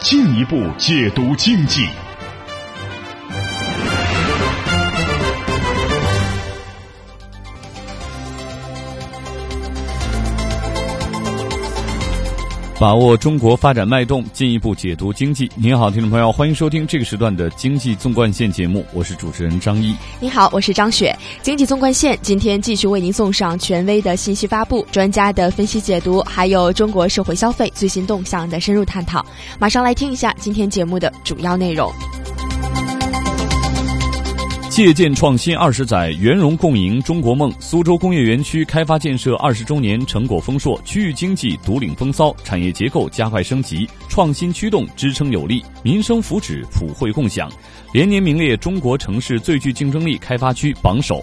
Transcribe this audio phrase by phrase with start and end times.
[0.00, 1.86] 进一步解读经济。
[12.80, 15.50] 把握中国发展脉动，进一步解读经济。
[15.54, 19.94] 您好，听众朋友，欢迎收听这个时段的《经济纵贯线》节目，我是主持人张一。
[20.18, 21.14] 你好，我是张雪。
[21.44, 29.22] 《经济纵贯线》今天继续为您送上权威的信息发布、专家的分析解读，还有中国社会消费最新动向的深入探讨。
[29.58, 31.92] 马上来听一下今天节目的主要内容。
[34.80, 37.52] 借鉴创新二十载，圆融共赢中国梦。
[37.60, 47.52] 苏州工业园区开发建设二十周年成果丰硕，区域经济独领风骚，产业结构加快升级，创新驱动支撑有力，民生福祉普惠共享，
[47.92, 51.22] 连年名列中国城市最具竞争力开发区榜首。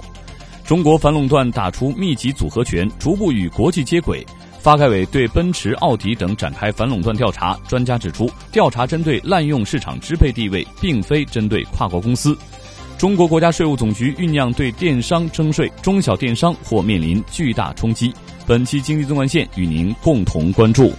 [0.64, 4.24] 中国反垄断打出密集组合拳，逐步与国际接轨。
[4.60, 12.38] 发改委对奔驰、奥迪等展开反垄断调查，专家指出，调查针对滥用市场支配地位，并非针对跨国公司。
[12.98, 18.12] 中国国家税务总局酝酿对电商征税，中小电商或面临巨大冲击。
[18.48, 20.92] 本期经济纵贯线与您共同关注。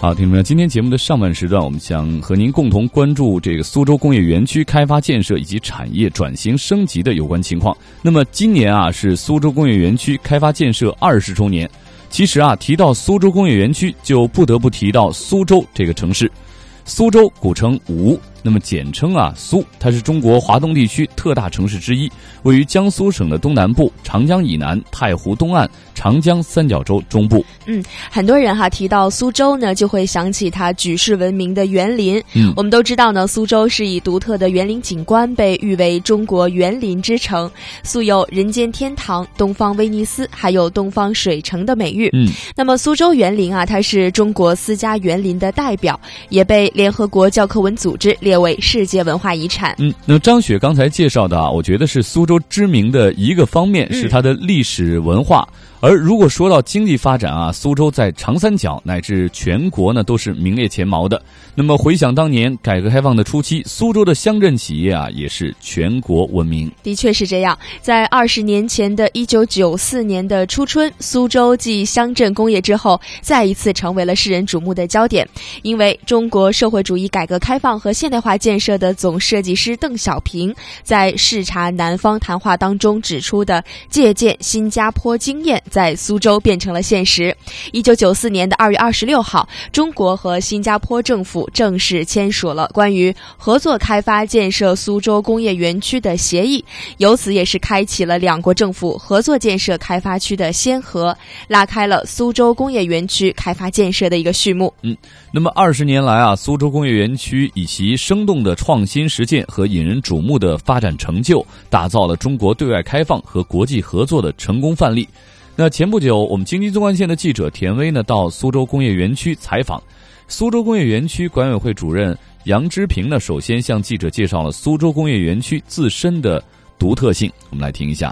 [0.00, 7.76] 好，听众朋友，今天节目的上半时段，我们想和您共同关注这个苏州工业园区开发建设以及产业转型升级的有关情况。
[8.00, 11.68] 那么今年啊，是苏州工业园区开发建设二十周年。
[12.08, 16.30] 其实啊，提到苏州工业园区，就不得不提到苏州这个城市。
[16.92, 22.10] 苏州古称吴，那么简称啊苏，它是中国华东地区特大城市之一，
[22.42, 27.44] 位于江苏省的东南部，长江以南，太湖东岸，长江三角洲中部。
[27.66, 32.22] 嗯，很多人哈提到苏州呢，就会想起它举世闻名的园林。
[32.34, 37.50] 嗯，我们都知道呢，苏州是以独特的园林景观被誉为中国园林之城，
[37.82, 42.08] 素有“人间天堂”“东方威尼斯”还有“东方水城”的美誉。
[42.12, 45.98] 嗯，那么苏州园林啊，它是中国私家园林的代表，
[46.30, 49.74] 也被联合国教科文组织列为世界文化遗产。
[49.78, 55.48] 嗯，那张雪刚才介绍的啊，我觉得是苏州知名的一个方面，是它的历史文化。
[55.82, 61.20] 而如果说到经济发展啊，苏州在长三角乃至全国呢都是名列前茅的。
[61.54, 66.70] 那么回想当年改革开放的初期，苏州的乡镇企业啊也是全国闻名。
[66.82, 75.26] 的确是这样，在二十年前的一九九四年的初春，苏州继乡镇工业之后，再一次成为了世人瞩目的焦点。
[75.62, 85.62] 因为中国社会主义改革开放和现代化建设的总设计师邓小平在视察南方谈话当中指出的借鉴新加坡经验。
[85.70, 87.34] 在苏州变成了现实。
[87.72, 96.62] 一九九四年的二月二十六号，中国和新加坡政府正式签署了关于合作开发建设苏州工业园区的协议，
[96.98, 101.16] 由此也是开启了两国政府合作建设开发区的先河，
[101.46, 104.72] 拉开了苏州工业园区开发建设的一个序幕。
[104.82, 104.96] 嗯，
[105.32, 115.08] 那么二十年来啊，苏州工业园区以其生动的创新实践和引人瞩目的发展成就，打造了中国对外开放和国际合作的成功范例。
[115.62, 119.78] 那前不久，我们经济纵贯线的记者田威呢到苏州工业园区采访，
[120.26, 126.42] 苏州工业园区管委会主任杨之平呢首先向记者介绍了苏州工业园区自身的
[126.78, 127.30] 独特性。
[127.50, 128.10] 我们来听一下。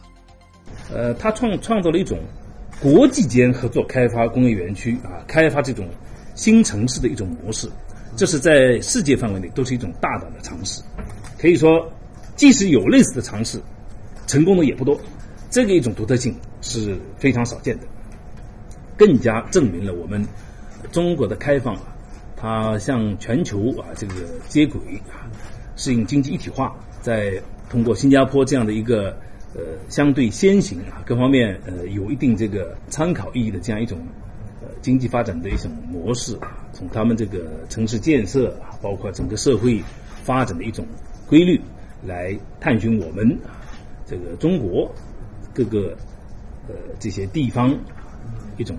[0.93, 2.19] 呃，他创创造了一种
[2.83, 5.89] 国际间合作开发工业园区啊，开发这种
[6.35, 7.67] 新城市的一种模式，
[8.15, 10.83] 这是在世界范围内都是一种大胆的尝试。
[11.39, 11.91] 可以说，
[12.37, 13.59] 即使有类似的尝试，
[14.27, 15.01] 成功的也不多。
[15.49, 17.85] 这个一种独特性是非常少见的，
[18.97, 20.25] 更加证明了我们
[20.91, 21.83] 中国的开放啊，
[22.37, 24.15] 它向全球啊这个
[24.49, 25.31] 接轨啊，
[25.77, 27.41] 适应经济一体化，在
[27.71, 29.17] 通过新加坡这样的一个
[29.55, 33.99] 呃相对先行啊各方面呃有一定这个参考意义的这样一种
[34.61, 39.83] 呃经济发展的一种模式啊，从他们这个城市建设啊，包括整个社会
[40.25, 40.85] 发展的一种
[41.27, 41.61] 规律
[42.05, 43.63] 来探寻我们啊
[44.05, 44.93] 这个中国。
[45.55, 45.97] 各个
[46.69, 47.77] 呃这些地方
[48.57, 48.77] 一种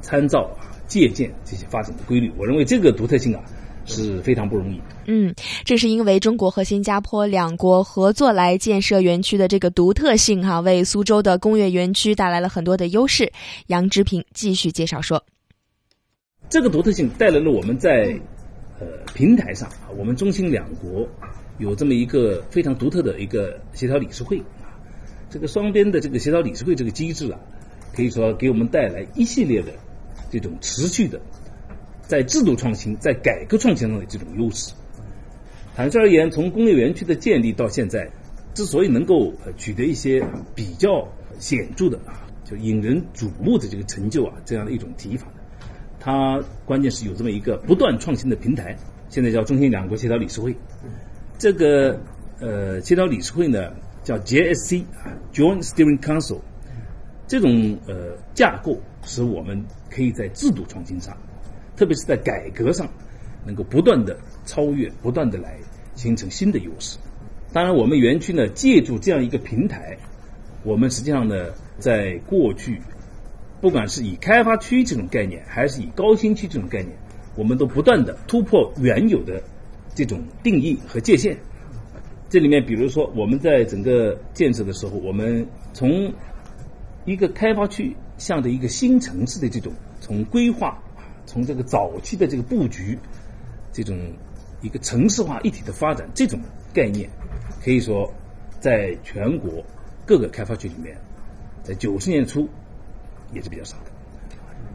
[0.00, 3.42] 参照啊、借鉴这些发展的规律，我认为这个独特性啊
[3.84, 4.80] 是非常不容易。
[5.06, 13.32] 嗯，这是因为中国和新加坡两国合作来建设园区的这个独特性哈，为苏州的工业园区带来了很多的优势。
[13.66, 15.22] 杨之平继续介绍说。
[16.48, 18.14] 这个独特性带来了我们在
[18.78, 21.08] 呃平台上啊，我们中新两国
[21.58, 24.61] 有这么一个非常独特的一个协调理事会啊，
[25.32, 27.40] 这个双边的这个协调理事会这个机制啊，
[27.96, 29.72] 可以说给我们带来一系列的
[30.30, 31.18] 这种持续的
[32.02, 34.74] 在制度创新、在改革创新上的这种优势。
[35.74, 38.10] 坦率而言，从工业园区的建立到现在，
[38.52, 40.22] 之所以能够取得一些
[40.54, 41.08] 比较
[41.38, 45.28] 显著的啊，就引人瞩目的这个成就啊，这样的一种提法，
[45.98, 48.76] 它关键是有这么一个不断创新的平台，
[49.08, 50.54] 现在叫中新两国协调理事会。
[51.38, 51.98] 这个
[52.38, 56.40] 呃协调理事会呢叫 JSC 啊，join Steering Council，
[57.26, 61.16] 这种呃架构使我们可以在制度创新上，
[61.76, 62.88] 特别是在改革上，
[63.46, 65.56] 能够不断的超越，不断的来
[65.94, 66.98] 形成新的优势。
[67.52, 69.98] 当然，我们园区呢，借助这样一个平台，
[70.64, 72.80] 我们实际上呢，在过去，
[73.60, 76.96] 不管是以开发区这种概念，还是以高新区这种概念，
[77.36, 79.42] 我们都不断的突破原有的
[79.94, 81.36] 这种定义和界限。
[82.32, 86.10] 这里面，比如说我们在整个建设的时候，我们从
[87.04, 89.70] 一个开发区向着一个新城市的这种
[90.00, 90.82] 从规划，
[91.26, 92.98] 从这个早期的这个布局，
[93.70, 93.98] 这种
[94.62, 96.40] 一个城市化一体的发展这种
[96.72, 97.06] 概念。
[97.62, 98.10] 可以说，
[98.60, 99.62] 在全国
[100.06, 100.96] 各个开发区里面，
[101.62, 102.48] 在九十年初
[103.34, 103.90] 也是比较少的。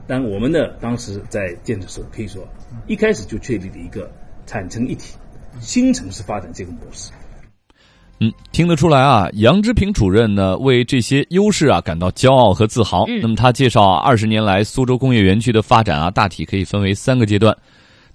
[0.06, 2.48] 但我们呢，当时在建设时候，可以说
[2.86, 4.12] 一开始就确立了一个
[4.45, 5.18] 产城一体、
[5.60, 7.12] 新城市发展这个模式。
[8.19, 13.05] 嗯，听得出来啊，杨之平主任呢为这些优势啊感到骄傲和自豪。
[13.21, 17.55] 那么他介绍啊，二十年来苏州工业园区的发展啊，大体可以分为三个阶段。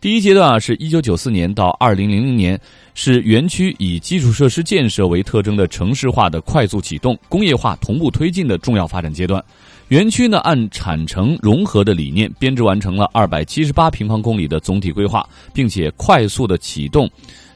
[0.00, 2.60] 第一阶段啊，是一九九四年到二零零零年，
[2.94, 9.40] 是园区以基础设施建设为特征的城市化的快速启动、工业化同步推进的重要发展阶段。
[9.86, 17.08] 园区呢，按产城融合的理念编制完成了二百七十八平方公里的总体规划，并且快速的启动，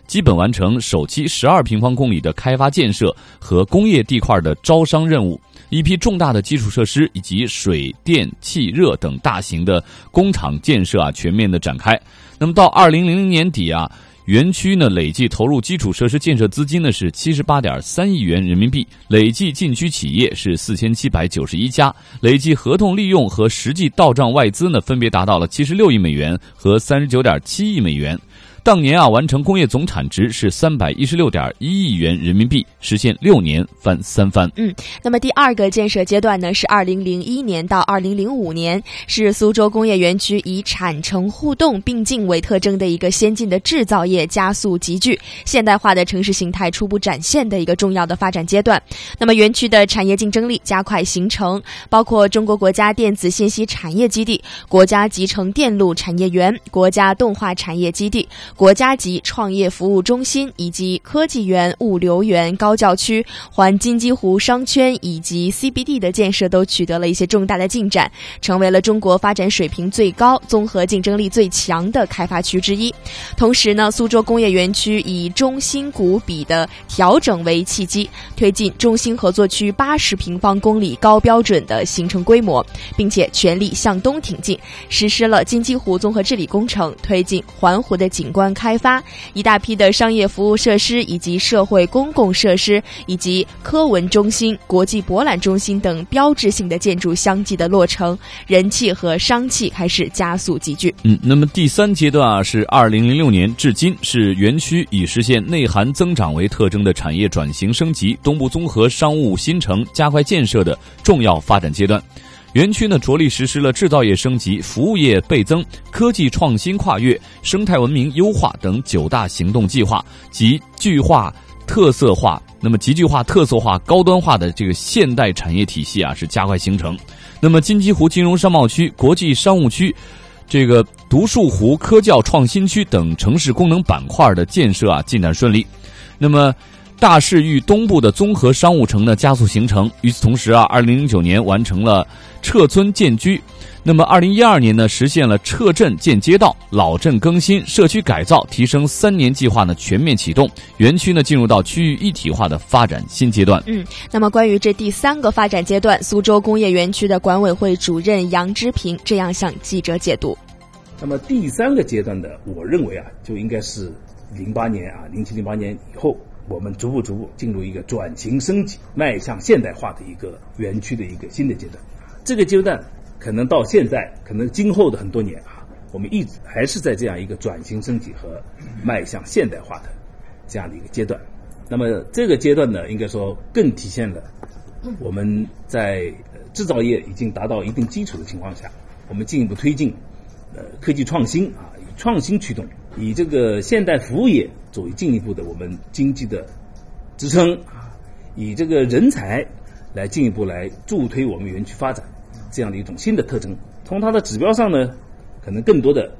[0.06, 5.40] 基本完成首期十二平方公里的开发建设和工业地块的招商任务。
[5.68, 9.82] 一批重大的基础设施以及水电气热等大型的
[10.12, 12.00] 工厂建设啊，全面的展开。
[12.38, 13.90] 那么到二零零零年底啊，
[14.26, 28.16] 园区呢累计投入基础设施建设资金呢是七十八点三亿元人民币，累计进区企业是四千七百九十一家，累计合同利用和实际到账外资呢分别达到了七十六亿美元和三十九点七亿美元。
[28.66, 34.50] 当年啊，完成工业总产值是三百一十六点一亿元人民币，实现六年翻三番。
[34.56, 34.74] 嗯，
[35.04, 48.82] 那么第二个建设阶段呢，是二零零一年到二零零五年，是苏州工业园区以产城互动并进为特征的一个先进的制造业加速集聚、现代化的城市形态初步展现的一个重要的发展阶段。
[49.16, 58.28] 那么园区的产业竞争力加快形成，包括中国国家电子信息产业基地、国家集成电路产业园、国家动画产业基地。
[58.56, 68.10] 国家级创业服务中心以及科技园、物流园、高教区、环金鸡湖商圈以及 CBD 的建设都取得了一些重大的进展，
[68.40, 72.92] 成为了中国发展水平最高、综合竞争力最强的开发区之一。
[73.36, 82.64] 同时呢，苏州工业园区以中新古比的调整为契机，推进中心合作区八十平方公里高标准的形成规模，
[82.96, 84.58] 并且全力向东挺进，
[84.88, 88.45] 实施了金鸡湖综合治理工程，推进环湖的景观。
[88.54, 100.94] 开发一大批的商业服务设施以及社会公共设施，以及科文中心、国际博览中心等标志性的建筑相继的落成，人气和商气开始加速集聚。
[101.02, 112.02] 嗯，那么第三阶段啊，是二零零六年至今，是园区以实现内涵增长为特征的产业转型升级、东部综合商务新城加快建设的重要发展阶段。
[112.56, 121.30] 园区呢着力实施了制造业升级、服务业倍增、科技创新跨越、生态文明优化等九大行动计划，集聚化、
[121.66, 126.96] 特色化，那么集聚化、特色化、高端化的这个现代产业体系啊是加快形成。
[127.42, 129.94] 那么金鸡湖金融商贸区、国际商务区、
[130.48, 135.66] 这个独墅湖科教创新区等城市功能板块的建设啊进展顺利。
[136.16, 136.54] 那么。
[136.98, 139.90] 大市域东部的综合商务城呢加速形成。
[140.00, 142.06] 与此同时啊，二零零九年完成了
[142.40, 143.40] 撤村建居，
[143.82, 150.48] 那么二零一二年呢实现了撤镇建街道、老镇更新、社区改造提升三年计划呢全面启动，
[150.78, 153.62] 园区呢进入到区域一体化的发展新阶段。
[153.66, 160.36] 嗯，那么关于这第三个发展阶段，苏州工业园区的管委会主任杨之平这样向记者解读：
[161.00, 163.92] 那么第三个阶段的，我认为啊，就应该是
[164.34, 166.16] 零八年啊，零七零八年以后。
[166.48, 171.82] 我们逐步逐步进入一个转型升级、迈向现代化的一个园区的一个新的阶段。
[172.24, 172.82] 这个阶段
[173.18, 178.42] 可能到现在，可能今后的很多年啊，我们一直还是在这样一个转型升级和
[178.82, 179.88] 迈向现代化的
[180.46, 181.20] 这样的一个阶段。
[181.68, 184.22] 那么这个阶段呢，应该说更体现了
[185.00, 186.12] 我们在
[186.52, 188.70] 制造业已经达到一定基础的情况下，
[189.08, 189.92] 我们进一步推进
[190.54, 192.64] 呃科技创新啊，以创新驱动，
[192.96, 196.44] 以这个现代服务业作为进一步的我们经济的
[197.16, 197.96] 支撑啊，
[198.34, 199.42] 以这个人才
[199.94, 202.04] 来进一步来助推我们园区发展
[202.52, 203.56] 这样的一种新的特征。
[203.86, 204.94] 从它的指标上呢，
[205.42, 206.12] 可能更多的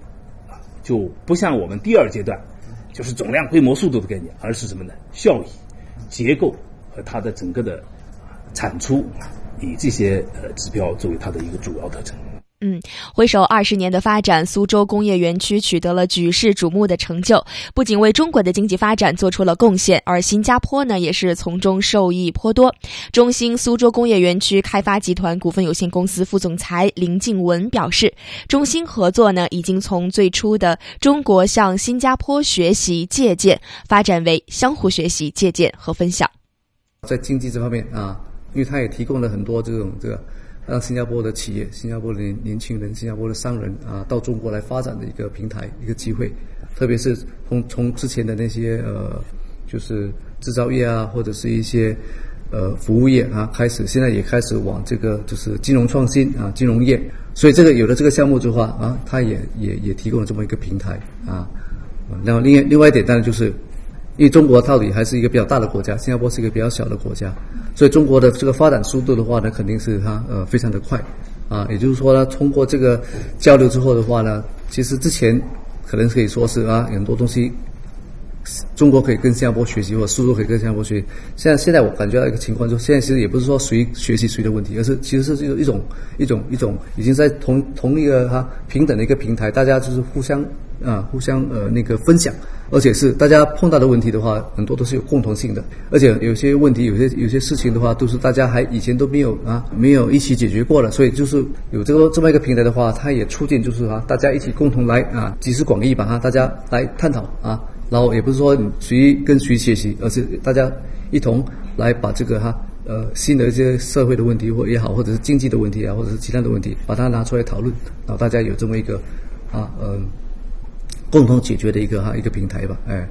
[0.49, 2.41] 啊就不像我们第二阶段。
[2.95, 4.95] 就是总量、规模、速度的概念，而是什么呢？
[5.13, 5.47] 效益、
[6.09, 6.57] 结构
[6.91, 7.85] 和它的整个的
[8.55, 9.05] 产出，
[9.61, 12.17] 以这些呃指标作为它的一个主要特征。
[12.63, 12.81] 嗯，
[13.13, 17.45] 回首二十年的发展，苏州工业园区取得了举世瞩目的成就，
[17.75, 22.75] 不仅为中国的经济发展做出了贡献，而新加坡呢也是从中受益颇多。
[23.13, 28.11] 中兴苏州工业园区开发集团股份有限公司副总裁林静文表示，
[28.49, 36.27] 中兴合作呢已经从最初的中国向新加坡学习借鉴，发展为相互学习、借鉴和分享。
[37.03, 38.19] 在经济这方面啊，
[38.55, 40.25] 因为它也提供了很多这种这个。
[40.66, 46.30] 让新加坡的企业、新加坡的年轻人、新加坡的商人啊，到中国来发展的一个平台、一个机会。
[46.75, 47.16] 特别是
[47.49, 49.23] 从从之前的那些呃，
[49.66, 51.96] 就是制造业啊，或者是一些
[52.50, 57.00] 呃服务业啊，开始现在也开始往这个就是金融创新啊，金融业。
[57.35, 61.49] 所以这个有了这个项目之后啊，它也也也提供了这么一个平台啊。
[62.25, 63.52] 然后另外另外一点当然就是。
[64.16, 67.35] 因为中国到底还是一个比较大的国家，新加坡是一个比较小的国家，
[67.75, 70.99] 所以中国的这个发展速度的话呢，肯定是它呃非常的快，
[71.49, 72.99] 啊，也就是说呢，通过这个
[73.38, 75.40] 交流之后的话呢，其实之前
[75.87, 77.52] 可能可以说是啊很多东西，
[78.75, 81.06] 中国可以跟新加坡学习，或者苏州可以跟新加坡学习。
[81.37, 85.82] 现在现在我感觉到一个情况，就现在其实也不是说谁学习谁的问题，而是其实是一种一种
[86.18, 90.42] 一种一种已经在同同一个哈平等的一个平台，大家就是互相。
[90.85, 92.35] 啊，互相呃那个分享，
[92.70, 110.70] 而且是大家碰到的问题的话，很多都是有共同性的，而且有些问题，有些有些事情的话，都是大家还以前都没有啊，没有一起解决过了，所以就是有这个这么一个平台的话，它也促进就是啊，大家一起共同来啊，集思广益吧哈，大家来探讨啊，然后也不是说谁跟谁学习，而是大家
[111.12, 111.44] 一同
[111.76, 112.52] 来把这个哈
[112.85, 117.73] 呃新的一些社会的问题或也好，或者是经济的问题啊，或者是其他的问题，把它拿出来讨论，
[118.06, 118.96] 然后大家有这么一个
[119.52, 120.04] 啊嗯。
[121.11, 123.09] 共同解决的一个哈一个平台吧，哎。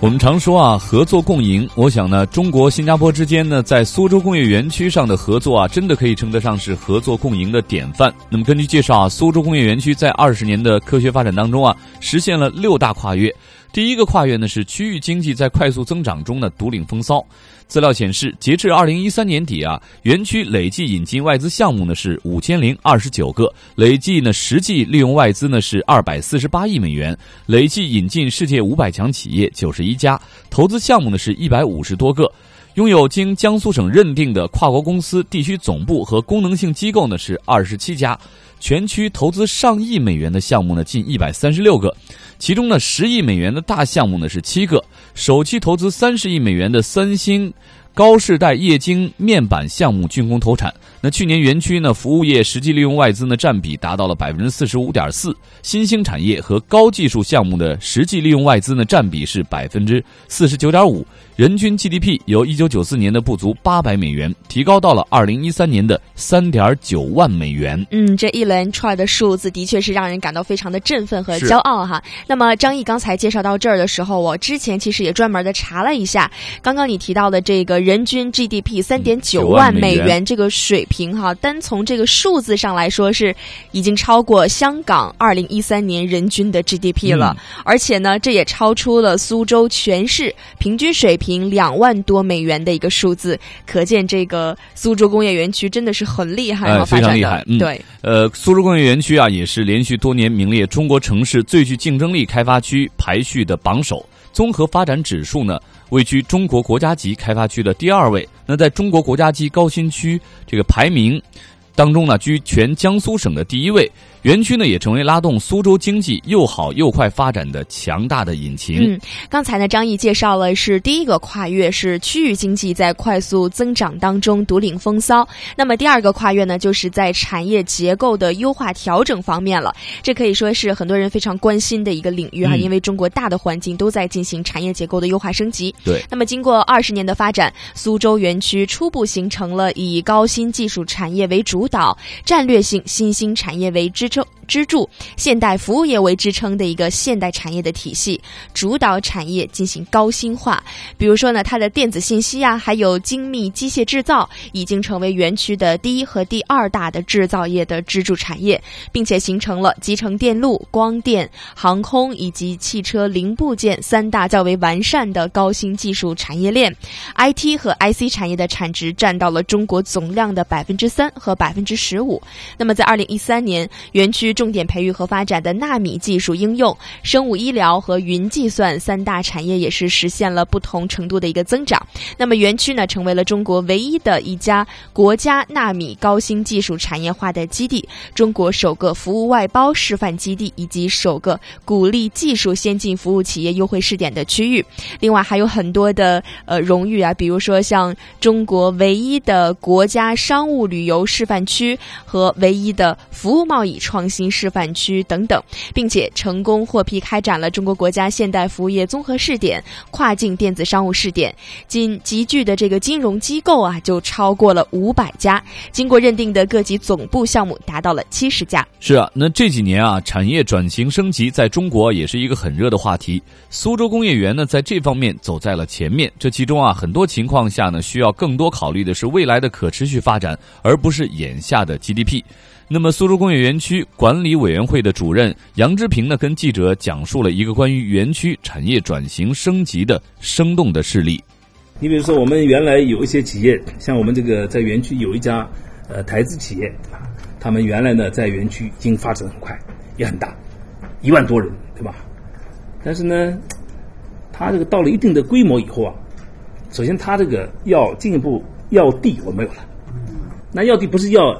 [0.00, 1.68] 我们常说啊，合作共赢。
[1.76, 8.12] 我想呢，中国新加坡之间呢，在苏州工业园区上的合作啊，真的可以称得上是合作共赢的典范。
[8.28, 13.32] 那么根据介绍啊，苏州工业园区在二十年的科学发展当中啊，实现了六大跨越。
[13.72, 17.24] 第一个跨越呢是区域经济在快速增长中呢独领风骚。
[17.66, 32.30] 资料显示，截至二零一三年底啊，园区累计引进外资项目呢是五千零二十九个，累计呢实际利用外资呢是二百四十八亿美元，累计引进世界五百强企业九十一家，投资项目呢是一百五十多个，
[32.74, 38.18] 拥有经江苏省认定的跨国公司地区总部和功能性机构呢是二十七家，
[38.62, 41.92] 全区投资上亿美元的项目呢近一百三十六个。
[42.38, 44.82] 其中呢，十亿美元的大项目呢是七个，
[45.16, 47.52] 首期投资三十亿美元的三星
[47.92, 50.72] 高世代液晶面板项目竣工投产。
[51.04, 61.04] 那去年园区呢，服务业实际利用外资呢占比达到了百分之四十五点四，新兴产业和高技术项目的实际利用外资呢占比是百分之四十九点五。
[61.34, 67.84] 人均 GDP 由一九九四年的不足八百美元提高到了二零一三年的三点九万美元。
[67.90, 72.00] 嗯，这一连串的数字的确是让人感到非常的振奋和骄傲哈。
[72.28, 76.30] 那么张毅刚才介绍到这儿的时候，我之前其实也专门的查了一下，
[76.60, 83.34] 刚刚你提到的这个人均 GDP 三点九万美元这个水平哈，单从这个数字上来说是
[83.70, 87.34] 已经超过香港二零一三年人均的 GDP 了，
[87.64, 91.16] 而且呢，这也超出了苏州全市平均水。
[91.22, 97.44] 平两万多美元的一个数字，可见这个苏州工业园区真的是很厉害啊，非常厉害。
[97.46, 104.04] 嗯对，呃，苏州工业园区啊，也是连续多年名列中国城市最具竞争力开发区排序的榜首。
[104.32, 105.60] 综合发展指数呢，
[105.90, 108.28] 位居中国国家级开发区的第二位。
[108.46, 111.20] 那在中国国家级高新区这个排名
[111.74, 113.90] 当中呢，居全江苏省的第一位。
[114.22, 118.94] 园区呢也成为拉动苏州经济又好又快发展的强大的引擎。
[118.94, 125.26] 嗯，刚才呢张毅介绍了是第一个跨越是区域经济在快速增长当中独领风骚。
[125.56, 129.74] 那么第二个跨越呢就是在产业结构的优化调整方面了。
[130.04, 135.74] 这可以说是很多人非常关心的一个领域哈，因为中国大的环境都在进行产业结构的优化升级。
[135.84, 136.00] 对。
[136.08, 144.26] 那么经过二十年的发展，苏州园区初步形成了以高新技术产业为主主导战略性新兴产业为支撑。
[144.46, 148.20] 支柱现代服务业为支撑的一个现代产业的体系，
[148.52, 150.62] 主导产业进行高新化。
[150.96, 166.74] 比如说呢，它的电子信息啊，还有精密机械制造，已经成为园区的第一和第二大的制造业的支柱产业，并且形成了集成电路、光电、航空以及汽车零部件三大较为完善的高新技术产业链。
[167.16, 172.20] IT 和 IC 产业的产值占到了中国总量的百分之三和百分之十五。
[172.58, 174.31] 那么在二零一三年，园区。
[174.32, 181.80] 重点培育和发展的纳米技术应用、生物医疗和云计算三大产业也是实现了不同程度的一个增长。
[182.16, 194.64] 那么园区呢，成为了中国唯一的一家国家纳米高新技术产业化的基地，中国首个服务外包示范基地，以及首个鼓励技术先进服务企业优惠试点的区域。
[195.00, 204.21] 另外还有很多的呃荣誉啊，比如说像中国唯一的国家商务旅游示范区和唯一的服务贸易创新。
[204.30, 205.42] 示范区等等，
[205.74, 211.34] 并且成功获批开展了中国国家现代服务业综合试点、跨境电子商务试点，
[211.66, 215.42] 仅集聚的这个金融机构啊，就超过了五百家。
[215.70, 218.66] 经过认定的各级总部项目达到了七十家。
[218.80, 223.22] 是啊，那这几年啊，产业转型升级在中国也是一个很热的话题。
[223.50, 226.10] 苏州工业园呢，在这方面走在了前面。
[226.18, 232.22] 这其中啊，很多情况下呢，需要更多考虑的是未来的可持续发展，而不是眼下的 GDP。
[232.72, 241.22] 那么，苏州工业园区管理委员会的主任杨之平呢，跟记者讲述了一个关于园区产业转型升级的生动的事例。
[241.80, 245.46] 你比如说，我们原来有一些企业，像我们这个在园区有一家
[245.86, 246.96] 呃台资企业啊，
[247.38, 249.54] 他们原来呢在园区已经发展很快，
[249.98, 250.34] 也很大，
[251.02, 251.94] 一万多人，对吧？
[252.82, 253.38] 但是呢，
[254.32, 255.92] 他这个到了一定的规模以后啊，
[256.70, 259.56] 首先他这个要进一步要地我没有了，
[260.50, 261.38] 那要地不是要。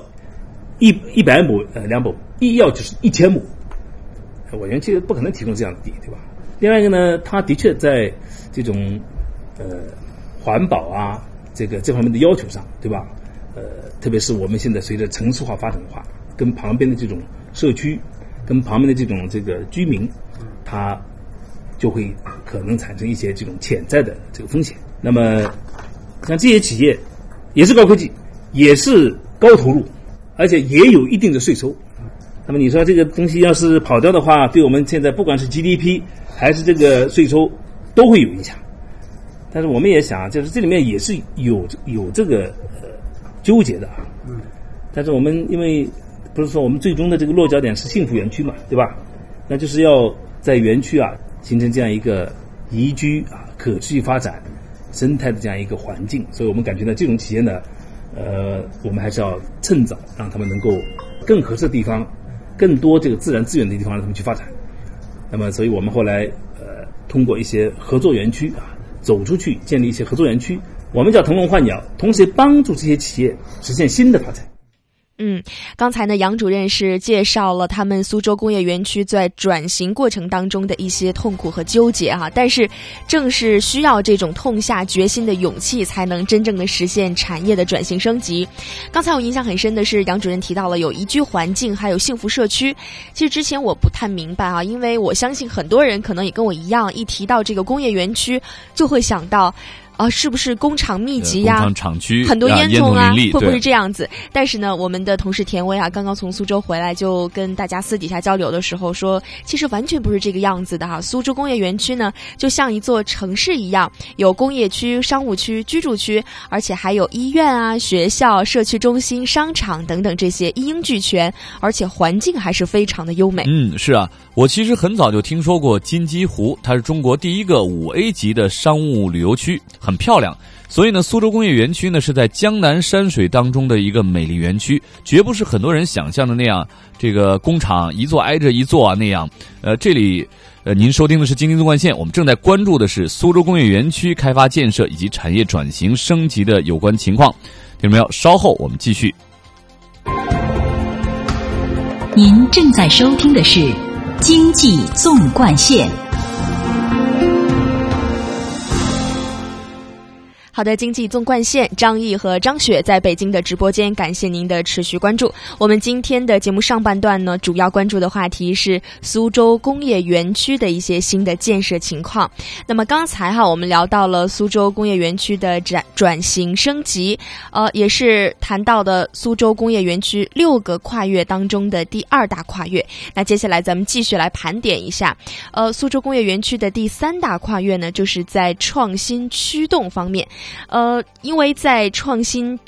[0.83, 3.41] 一一百亩呃两亩，一要就是一千亩，
[4.51, 6.19] 我园区不可能提供这样的地，对吧？
[6.59, 8.13] 另外一个呢，它的确在
[8.51, 9.01] 这种
[9.59, 9.65] 呃
[10.41, 11.23] 环保啊
[11.55, 13.07] 这个这方面的要求上，对吧？
[13.55, 13.63] 呃，
[14.01, 16.03] 特别是我们现在随着城市化发展的话，
[16.37, 17.17] 跟旁边的这种
[17.53, 17.97] 社区，
[18.45, 20.11] 跟旁边的这种这个居民，
[20.65, 21.01] 它
[21.79, 22.13] 就会
[22.45, 24.77] 可能产生一些这种潜在的这个风险。
[25.01, 25.43] 那么
[26.27, 26.99] 像这些企业
[27.55, 28.11] 也是高科技，
[28.51, 29.85] 也是高投入。
[30.37, 31.75] 而且也有一定的税收，
[32.47, 36.01] 那么你说这个东西要是跑掉的话，对我们现在不管是 GDP
[36.35, 37.51] 还是这个税收
[37.95, 38.57] 都会有影响。
[39.53, 42.47] 但是我们也想，就是这里面也是有有这个
[42.81, 42.89] 呃
[43.43, 43.97] 纠结的啊。
[44.27, 44.41] 嗯。
[44.95, 45.89] 但是我们因为
[46.35, 48.97] 不是说我们最终的这个落脚点是幸福园区嘛，对吧？
[49.47, 52.33] 那就是要在园区啊形成这样一个
[52.71, 54.43] 宜居啊可持续发展
[54.91, 57.61] 生态的这样一个环境，所以我们感觉呢，这种企业呢。
[58.15, 60.71] 呃，我们还是要趁早让他们能够
[61.27, 62.07] 更合适的地方，
[62.57, 64.47] 更多这个自然资源的地方让他们去发展。
[65.31, 66.25] 那么，所以我们后来
[66.61, 70.61] 呃，通过一些合作园区啊，走出去建立一些合作园区，
[70.93, 74.45] 我们叫腾笼换鸟，同时帮助这些企业实现新的发展。
[75.25, 75.41] 嗯，
[75.77, 82.69] 刚才呢，杨主任是介绍了他们苏州工业园区在转型过程当中的一些痛苦和纠结哈，但是
[83.07, 88.47] 正是需要这种痛下决心的勇气，才能真正的实现产业的转型升级。
[88.91, 92.75] 刚才我印象很深的是，杨主任提到了有宜居环境，还有幸福社区。
[93.13, 98.43] 其实之前我不太明白啊，因为我相信很多人可能也跟我一样，一提到这个工业园区，
[98.75, 99.55] 就会想到。
[100.03, 101.63] 啊，是不是工厂密集呀？
[101.63, 104.09] 工厂区很多烟囱啊，会不会是这样子？
[104.33, 111.01] 但是呢，我们的同事田薇啊，刚刚从苏州回来，就跟大家私底下交流的时候说，其实完全不是这个样子的哈。
[111.01, 123.45] 苏州工业园区呢，就像一座城市一样，有工业区、商务区、居住区，而且还有医院啊、学校、社区中心、商场等等这些一应俱全，而且环境还是非常的优美。
[123.47, 129.61] 嗯，是啊，我其实很早就听说过金鸡湖，它是中国第一个五 A 级的商务旅游区。
[129.79, 130.35] 很很漂亮，
[130.71, 136.67] 所以呢，苏州工业园区呢是在江南山水当中的一个美丽园区，绝不是很多人想象的那样，
[136.99, 139.29] 这个工厂一座挨着一座啊那样。
[139.61, 140.27] 呃，这里，
[140.65, 147.35] 呃，您收听的是《京津纵贯线》，我们正在关注的是苏州工业园区开发建设以及产业转型升级的有关情况。
[147.79, 148.11] 听没有？
[148.11, 149.15] 稍后我们继续。
[152.17, 153.61] 您正在收听的是
[154.21, 155.87] 《经济纵贯线》。
[160.55, 165.33] 好的，经济纵贯线，张毅和张雪在北京的直播间，感谢您的持续关注。
[165.57, 172.31] 我们今天的节目上半段呢，主要关注的话题是苏州工业园区的一些新的建设情况。
[172.67, 177.19] 那么刚才哈，我们聊到了苏州工业园区的转转型升级，
[177.51, 182.85] 呃，也是谈到的苏州工业园区六个跨越当中的第二大跨越。
[183.15, 185.17] 那接下来咱们继续来盘点一下，
[185.53, 190.29] 呃，苏州工业园区的第三大跨越呢，就是在创新驱动方面。
[190.69, 192.59] 呃，因为在创新。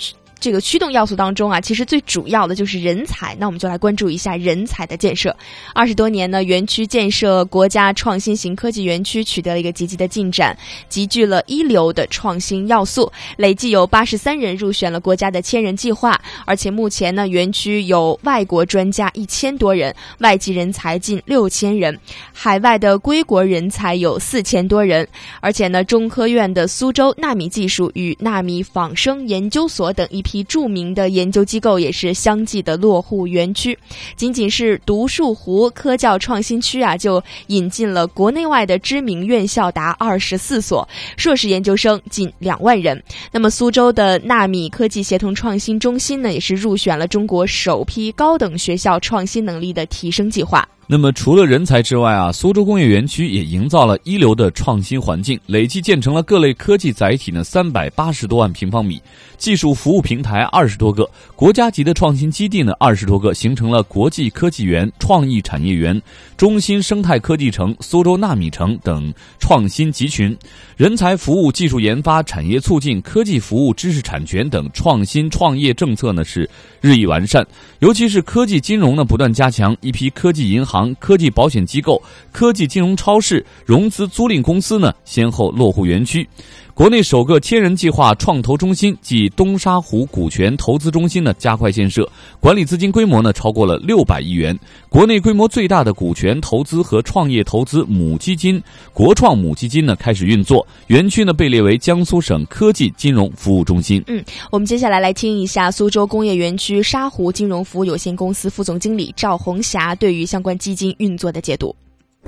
[0.45, 3.35] 这个驱动要素当中啊，其实最主要的就是人才。
[3.41, 5.35] 那我们就来关注一下人才的建设。
[5.73, 10.55] 二十多年呢，园区建设国家创新型科技园区取得了一个积极的进展，
[10.87, 16.21] 集聚了一流的创新要素，累计有八十三人入选了国家的千人计划。
[16.45, 21.99] 而且目前呢，园区有外国专家一千多人，外籍人才近六千人，
[22.35, 25.09] 海外的归国人才有四千多人。
[25.41, 30.34] 而且呢，中科院的苏州纳米技术与纳米仿生研究所等一批。
[30.45, 33.79] 著名的研究机构也是相继的落户园区，
[34.17, 43.01] 仅仅是独树湖科教创新区啊，就引进了国内外的知名院校达二十四所，硕士研究生近两万人。
[43.31, 50.67] 那么苏州的纳米科技协同创新中心呢，也是入选了中国首批高等学校创新能力的提升计划。
[50.87, 59.01] 那么，除了人才之外啊，苏州工业园区也营造了一流的创新环境，累计建成了各类科技载体呢三百八十多万平方米，
[59.39, 66.01] 技术服务平台二十多个，国家级的创新基地呢二十多个，形成了国际科技园、创意产业园、
[66.37, 70.37] 中心生态科技城、苏州纳米城等创新集群。
[70.77, 76.49] 人才服务、技术研发、产业促进、科技服务、知识产权等创新创业政策呢是
[76.83, 77.47] 日益完善，
[77.79, 80.75] 尤其是科技金融呢不断加强，一批科技银行。
[80.97, 86.29] 科技保险机构、科技金融超市、融资租赁公司呢，先后落户园区。
[86.75, 92.11] 国内首个千人计划创投中心即东沙湖股权投资中心呢，加快建设，
[92.41, 94.59] 管理资金规模呢超过了六百亿元。
[94.89, 98.61] 国内规模最大的股权投资和创业投资母基金
[98.93, 104.03] 国创母基金呢开始运作，园区呢被列为江苏省科技金融服务中心。
[104.09, 111.73] 嗯，我们接下来来听一下苏州工业园区沙湖金融服务有限公司副总经理赵红霞对于相关基金运作的解读。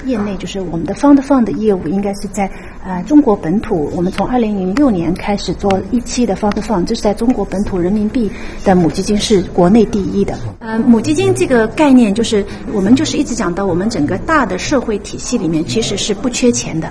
[0.04, 2.50] 业内就是我们的 Fund Fund 的业务，应该是在
[2.84, 3.90] 呃中国本土。
[3.96, 8.30] 我们从二零零六年开始做一期的 Fund Fund，这是在中国本土人民币
[8.64, 10.38] 的母基金是国内第一的。
[10.60, 16.88] 呃，母基金这个概念就是我们就是一直讲到我们整个大的社会体系里面其实是不缺钱的，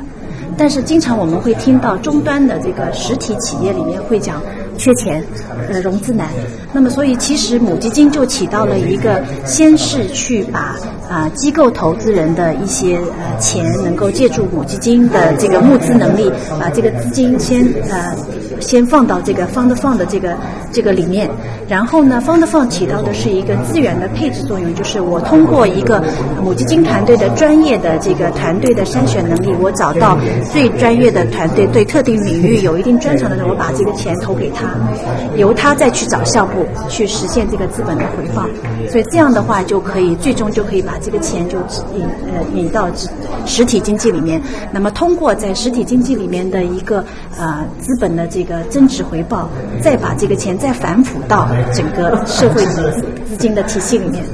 [0.57, 4.41] 但是经常我们会听到终端的这个实体企业里面会讲。
[4.77, 5.23] 缺钱，
[5.71, 6.27] 呃，融资难，
[6.73, 10.77] 那么所以其实母基金就起到了一个，先是去把
[11.09, 18.15] 啊机构投资人的一些呃钱能够借助母基金的这个募资能力，把这个资金先呃
[18.59, 20.35] 先放到这个 fund fund 的这个
[20.75, 21.29] 这个里面，
[21.69, 26.03] 然后呢 fund f u n 起到的是一个资源的配置作用，就是我通过一个
[26.43, 30.17] 母基金团队的专业的这个团队的筛选能力，我找到
[30.51, 34.65] 最专业的团队，对特定领域有一定专长的人，我把这个钱投给他。
[35.37, 38.43] 由他再去找项目去实现这个资本的回报，
[38.91, 41.57] 所以这样的话就可以最终就可以把这个钱就
[41.95, 42.89] 引呃引到
[43.45, 44.41] 实体经济里面。
[44.73, 47.03] 那么通过在实体经济里面的一个
[47.37, 49.47] 呃资本的这个增值回报，
[49.81, 52.91] 再把这个钱再反哺到整个社会资
[53.29, 54.25] 资金的体系里面，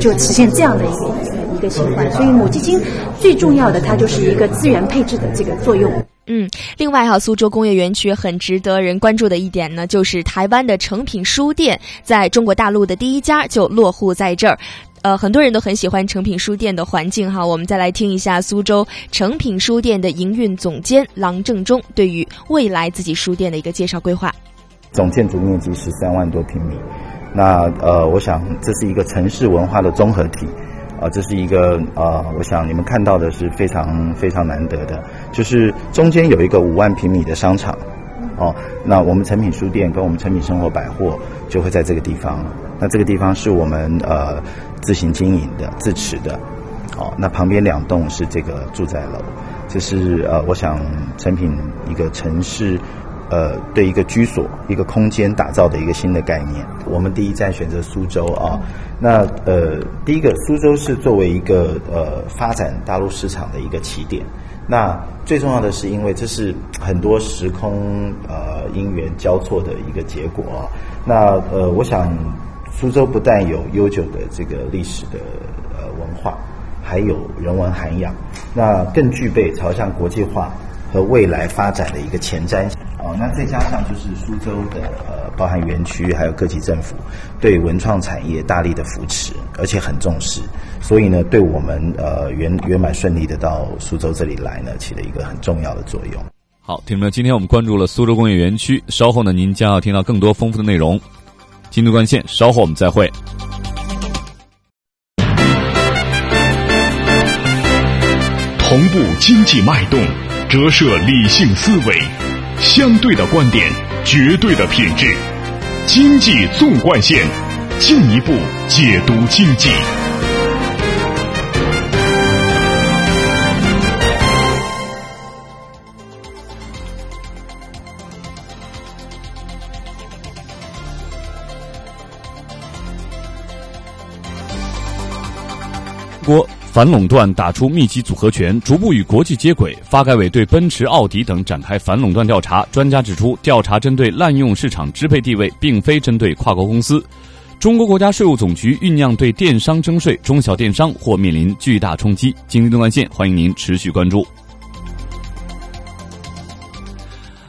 [0.00, 1.14] 就实现这样的一个
[1.56, 2.10] 一个循环。
[2.10, 2.80] 所以母基金
[3.20, 5.88] 最重要的它就是一个资源配置的这个作用。
[6.26, 14.58] 嗯，另外哈，苏州工业园区很值得人关注的一点呢，就是台湾的诚品书店在中国大陆的第一家就落户在这儿。
[15.02, 17.46] 呃，很多人都很喜欢诚品书店的环境哈。
[17.46, 24.34] 我们再来听一下苏州诚品书店的营运总监郎正中对于未来自己书店的一个介绍规划。
[24.92, 26.76] 总建筑面积十三万多平米，
[27.32, 30.46] 那呃，我想这是一个城市文化的综合体。
[31.00, 37.72] 啊，这是一个啊，我想你们看到的是非常非常难得的，就是中间有一个五万平米的商场，
[38.36, 38.52] 哦，
[38.84, 41.16] 那我们成品书店跟我们成品生活百货
[41.48, 42.44] 就会在这个地方，
[42.80, 44.42] 那这个地方是我们呃
[44.82, 46.34] 自行经营的、自持的，
[46.96, 49.22] 哦，那旁边两栋是这个住宅楼，
[49.68, 50.80] 这是呃，我想
[51.16, 51.56] 成品
[51.88, 52.76] 一个城市。
[53.30, 56.64] 呃，对一个居所、一个空间打造的一个新的概念。
[56.86, 58.58] 我们第一站选择苏州啊，
[58.98, 64.24] 那呃，第一个苏州是作为一个呃发展大陆市场的一个起点。
[64.66, 70.68] 那最重要的是，因为这是很多时空呃因缘交错的一个结果啊。
[71.06, 72.10] 那呃，我想
[72.70, 75.18] 苏州不但有悠久的这个历史的
[75.76, 76.38] 呃文化，
[76.82, 78.14] 还有人文涵养，
[78.54, 80.50] 那更具备朝向国际化
[80.92, 82.78] 和未来发展的一个前瞻性。
[83.00, 86.96] 哦，那再加上就是苏州的呃，包含园区还有各级政府
[87.40, 90.40] 对文创产业大力的扶持，而且很重视，
[90.82, 96.24] 所以呢，对我们呃圆圆满顺利的到苏州这里来呢，起了一个很重要的作用。
[96.60, 101.00] 好，听众们，今天我们关注了苏州工业园区，稍后呢，您将要听到更多丰富的内容。
[101.70, 103.10] 京都关线，稍后我们再会。
[108.58, 109.98] 同步经济脉动，
[110.48, 111.94] 折射理性思维，
[112.60, 113.66] 相对的观点，
[114.04, 115.14] 绝对的品质。
[115.86, 117.26] 经济纵贯线，
[117.78, 118.32] 进一步
[118.68, 119.70] 解读经济。
[136.28, 139.74] 国反垄断打出密集组合拳，逐步与国际接轨。
[139.82, 142.66] 发改委对奔驰、奥迪等展开反垄断调查。
[142.70, 147.02] 专家指出，调查针对滥用市场支配地位，并非针对跨国公司。
[147.58, 152.34] 中国国家税务总局酝酿对电商征税，中小电商或面临巨大冲击。
[152.46, 154.26] 经济纵贯线，欢迎您持续关注。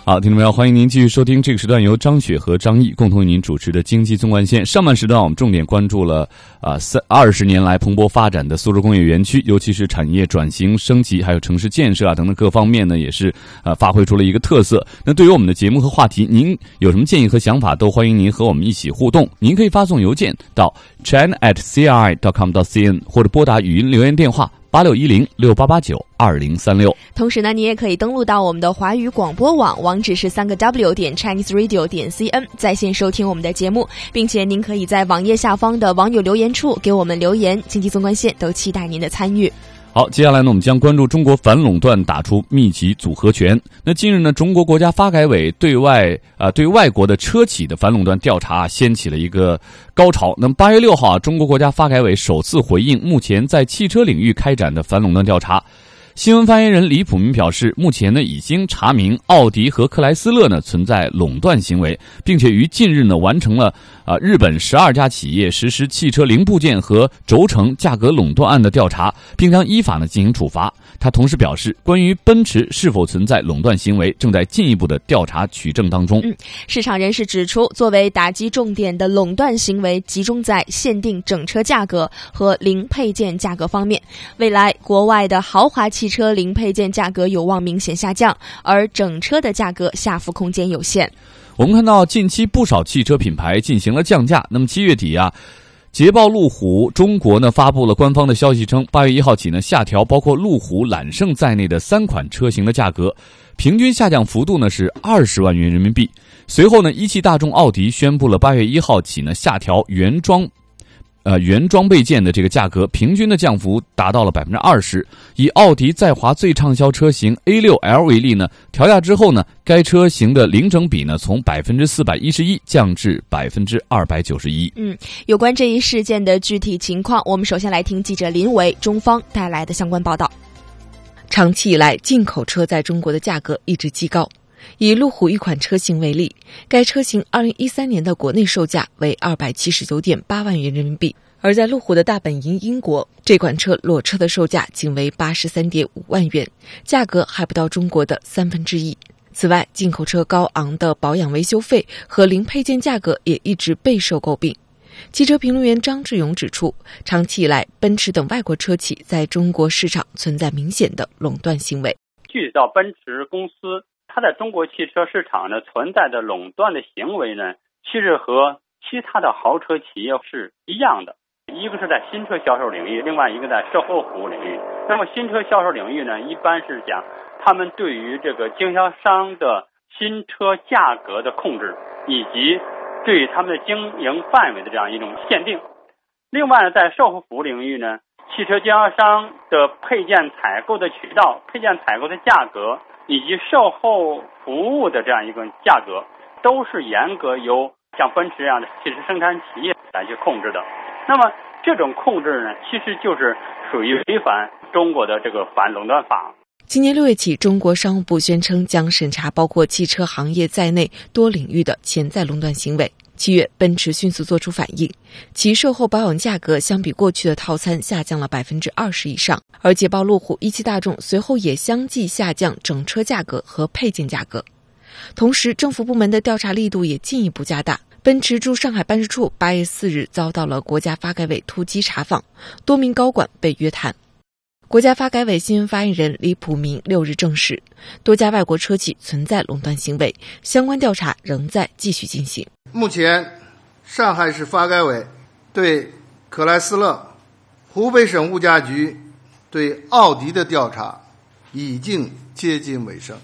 [0.10, 4.66] 好，听众朋友，欢迎您继续收听这个时段由张雪和张毅共同为您主持的经济纵贯线。
[4.66, 6.28] 上半时段我们重点关注了
[6.62, 14.84] 啊三二十年来蓬勃发展的苏州工业园区，尤其是产业转型升级，还有城市建设啊等等各方面呢，也是啊发挥出了一个特色。
[15.06, 19.30] 那对于我们的节目和话题，您有什么建议和想法，都欢迎您和我们一起互动。
[19.38, 24.52] 您可以发送邮件到 china at cri dot com dot cn，或者拨打语音留言电话。
[24.72, 26.96] 八六一零六八八九二零三六。
[27.16, 37.62] 同时呢，你也可以登录到我们的华语广播网，网址是三个 W 点 Chinese Radio 点 CN，在线收听我们的节目，并且您可以在网页下方的网友留言处给我们留言。
[37.68, 39.52] 经济纵贯线都期待您的参与。
[39.92, 43.60] 好，接下来呢，我们将关注中国反垄断打出密集组合拳。
[43.84, 49.60] 那近日呢，中国国家发改委对外啊对外国的车企的反垄断调查掀起了一个
[49.96, 50.36] 高潮。
[50.38, 55.62] 那么八月六号啊，中国国家发改委首次回应目前在汽车领域开展的反垄断调查。
[56.16, 63.74] 新闻发言人李普民表示，目前呢已经查明奥迪和克莱斯勒呢存在垄断行为，并且于近日呢完成了
[64.10, 70.74] 啊日本十二家企业实施汽车零部件和轴承价格垄断案的调查，并将依法呢进行处罚。
[71.00, 76.22] 他同时表示，关于奔驰是否存在垄断行为，正在进一步的调查取证当中。
[76.24, 84.02] 嗯，市场人士指出，作为打击重点的垄断行为集中在限定整车价格和零配件价格方面。
[84.38, 91.08] 未来，国外的豪华汽车零配件价格有望明显下降，而整车的价格下浮空间有限。
[91.60, 94.42] 我们看到，近期不少汽车品牌进行了降价。
[94.50, 95.30] 那么七月底啊。
[95.92, 103.14] 捷豹路虎中国呢发布了官方的消息称，八月一号起呢下调包括路虎、揽胜在内的三款车型的价格，
[103.58, 106.10] 平均下降幅度呢是二十万元人民币。
[106.48, 110.48] 随后呢，一汽大众奥迪宣布了八月一号起呢下调原装。
[111.24, 115.06] 呃，原装备件的这个价格平均的降幅达到了百分之二十。
[115.36, 124.72] 以奥迪在华最畅销车型 A 六 L 为例呢，调价之后呢，该车型的零整比呢从百分之四百一十一降至百分之二百九十一。
[124.78, 130.32] 嗯，有关这一事件的具体情况，我们首先来听记者林维中方带来的相关报道。
[131.30, 134.28] 长期以来，进口车在中国的价格一直极高。
[134.78, 136.36] 以路虎一款车型为例，
[136.68, 146.48] 该车型二零一三年的国内售价为二百七十九点八万元人民币，而在路虎的大本营英国，这款车裸车的售价仅为八十三点五万元，
[146.84, 148.98] 价格还不到中国的三分之一。
[149.32, 154.56] 此外，进口车高昂的保养维修费和零配件价格也一直备受诟病。
[155.14, 161.96] 汽车评论员张志勇指出，长期以来，奔驰等外国车企在中国市场存在明显的垄断行为。
[162.28, 163.86] 具体到奔驰公司。
[164.10, 167.54] 它在中国汽车市场呢存在的垄断的行为呢，
[167.86, 171.16] 其实和其他的豪车企业是一样的。
[171.54, 174.60] 一个是在新车销售领域，另外一个在售后服务领域。
[174.88, 177.04] 那么新车销售领域呢，一般是讲
[177.44, 179.68] 他们对于这个经销商的
[179.98, 181.76] 新车价格的控制，
[182.08, 182.60] 以及
[183.04, 185.60] 对于他们的经营范围的这样一种限定。
[186.30, 188.00] 另外呢，在售后服务领域呢，
[188.36, 192.80] 汽车经销商的配件采购的渠道、配件采购的价格。
[193.12, 196.06] 以及售后服务的这样一个价格，
[196.44, 200.64] 都是严格由像奔驰这样的汽车生产企业来去控制的。
[201.08, 201.32] 那么
[201.64, 203.36] 这种控制呢，其实就是
[203.72, 206.32] 属于违反中国的这个反垄断法。
[206.68, 212.92] 今年六月起，中国商务部宣称将审查包括汽车行业在内多领域的潜在垄断行为。
[213.20, 214.90] 七月，奔驰迅速做出反应，
[215.34, 224.44] 其售后保养价格相比过去的套餐下降了百分之二十以上，而捷豹路虎、一汽大众随后也相继下降整车价格和配件价格。
[225.16, 227.80] 同时，政府部门的调查力度也进一步加大。
[228.02, 232.24] 奔驰驻上海办事处八月四日遭到了国家发改委突击查访，
[232.64, 233.94] 多名高管被约谈。
[234.70, 237.62] 国家发改委新闻发言人李普明六日证实，
[238.02, 242.48] 多家外国车企存在垄断行为，相关调查仍在继续进行。
[242.72, 243.40] 目前，
[243.84, 245.06] 上海市发改委
[245.52, 245.92] 对
[246.30, 247.16] 克莱斯勒、
[247.74, 249.00] 湖北省物价局
[249.50, 251.00] 对奥迪的调查
[251.52, 253.18] 已经接近尾声，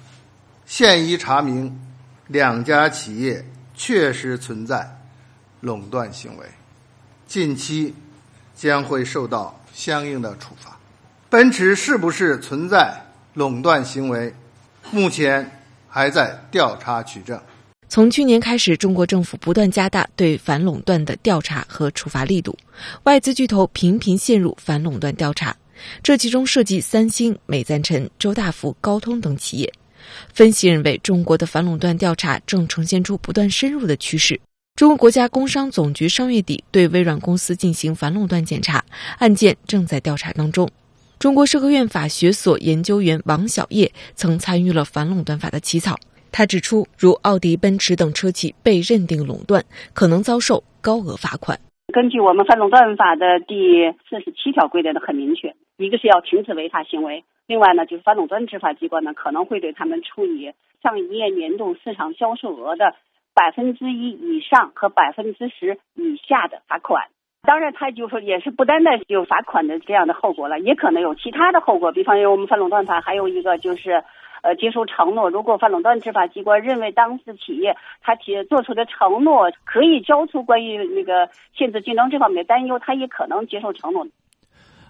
[0.66, 1.80] 现已查明
[2.28, 5.00] 两家企业确实存在
[5.62, 6.46] 垄断行为，
[7.28, 7.94] 近期
[8.56, 10.76] 将会受到相应的处罚。
[11.30, 13.00] 奔驰是不是存在
[13.36, 14.34] 垄断行为？
[14.92, 17.40] 目前还在调查取证。
[17.88, 22.58] 从去年开始，中国政府不断加大对反垄断的调查和处罚力度，
[23.04, 25.56] 外资巨头频频陷入反垄断调查，
[26.04, 29.72] 这其中涉及三星、美赞臣、周大福、高通等企业。
[30.34, 34.40] 分析认为，中国的反垄断调查正呈现出不断深入的趋势。
[34.76, 38.84] 中国国家工商总局上月底对微软公司进行反垄断检查，
[39.20, 40.70] 案件正在调查当中。
[41.18, 45.98] 中国社科院法学所研究员王小叶曾参与了反垄断法的起草。
[46.36, 51.56] 他指出，如奥迪、奔驰等车企被认定垄断，可能遭受高额罚款。
[51.94, 60.52] 根据我们反垄断法的第四十七条规定的很明确，一个是要停止违法行为，另外呢，就是反垄断执法机关呢可能会对他们处以
[60.84, 62.96] 上一年度市场销售额的
[63.34, 67.06] 百分之一以上和百分之十以下的罚款。
[67.44, 71.94] 当然，他就说也是不单单有罚款的这样的后果了，也可能有其他的后果。
[71.94, 74.04] 比方说，我们反垄断法还有一个就是，
[74.46, 75.28] 呃，接受承诺。
[75.28, 81.28] 如果反垄断执法机关认为当事企业他提做出的承诺可以交出关于那个
[81.58, 84.06] 限制竞争这方面的担忧，他也可能接受承诺。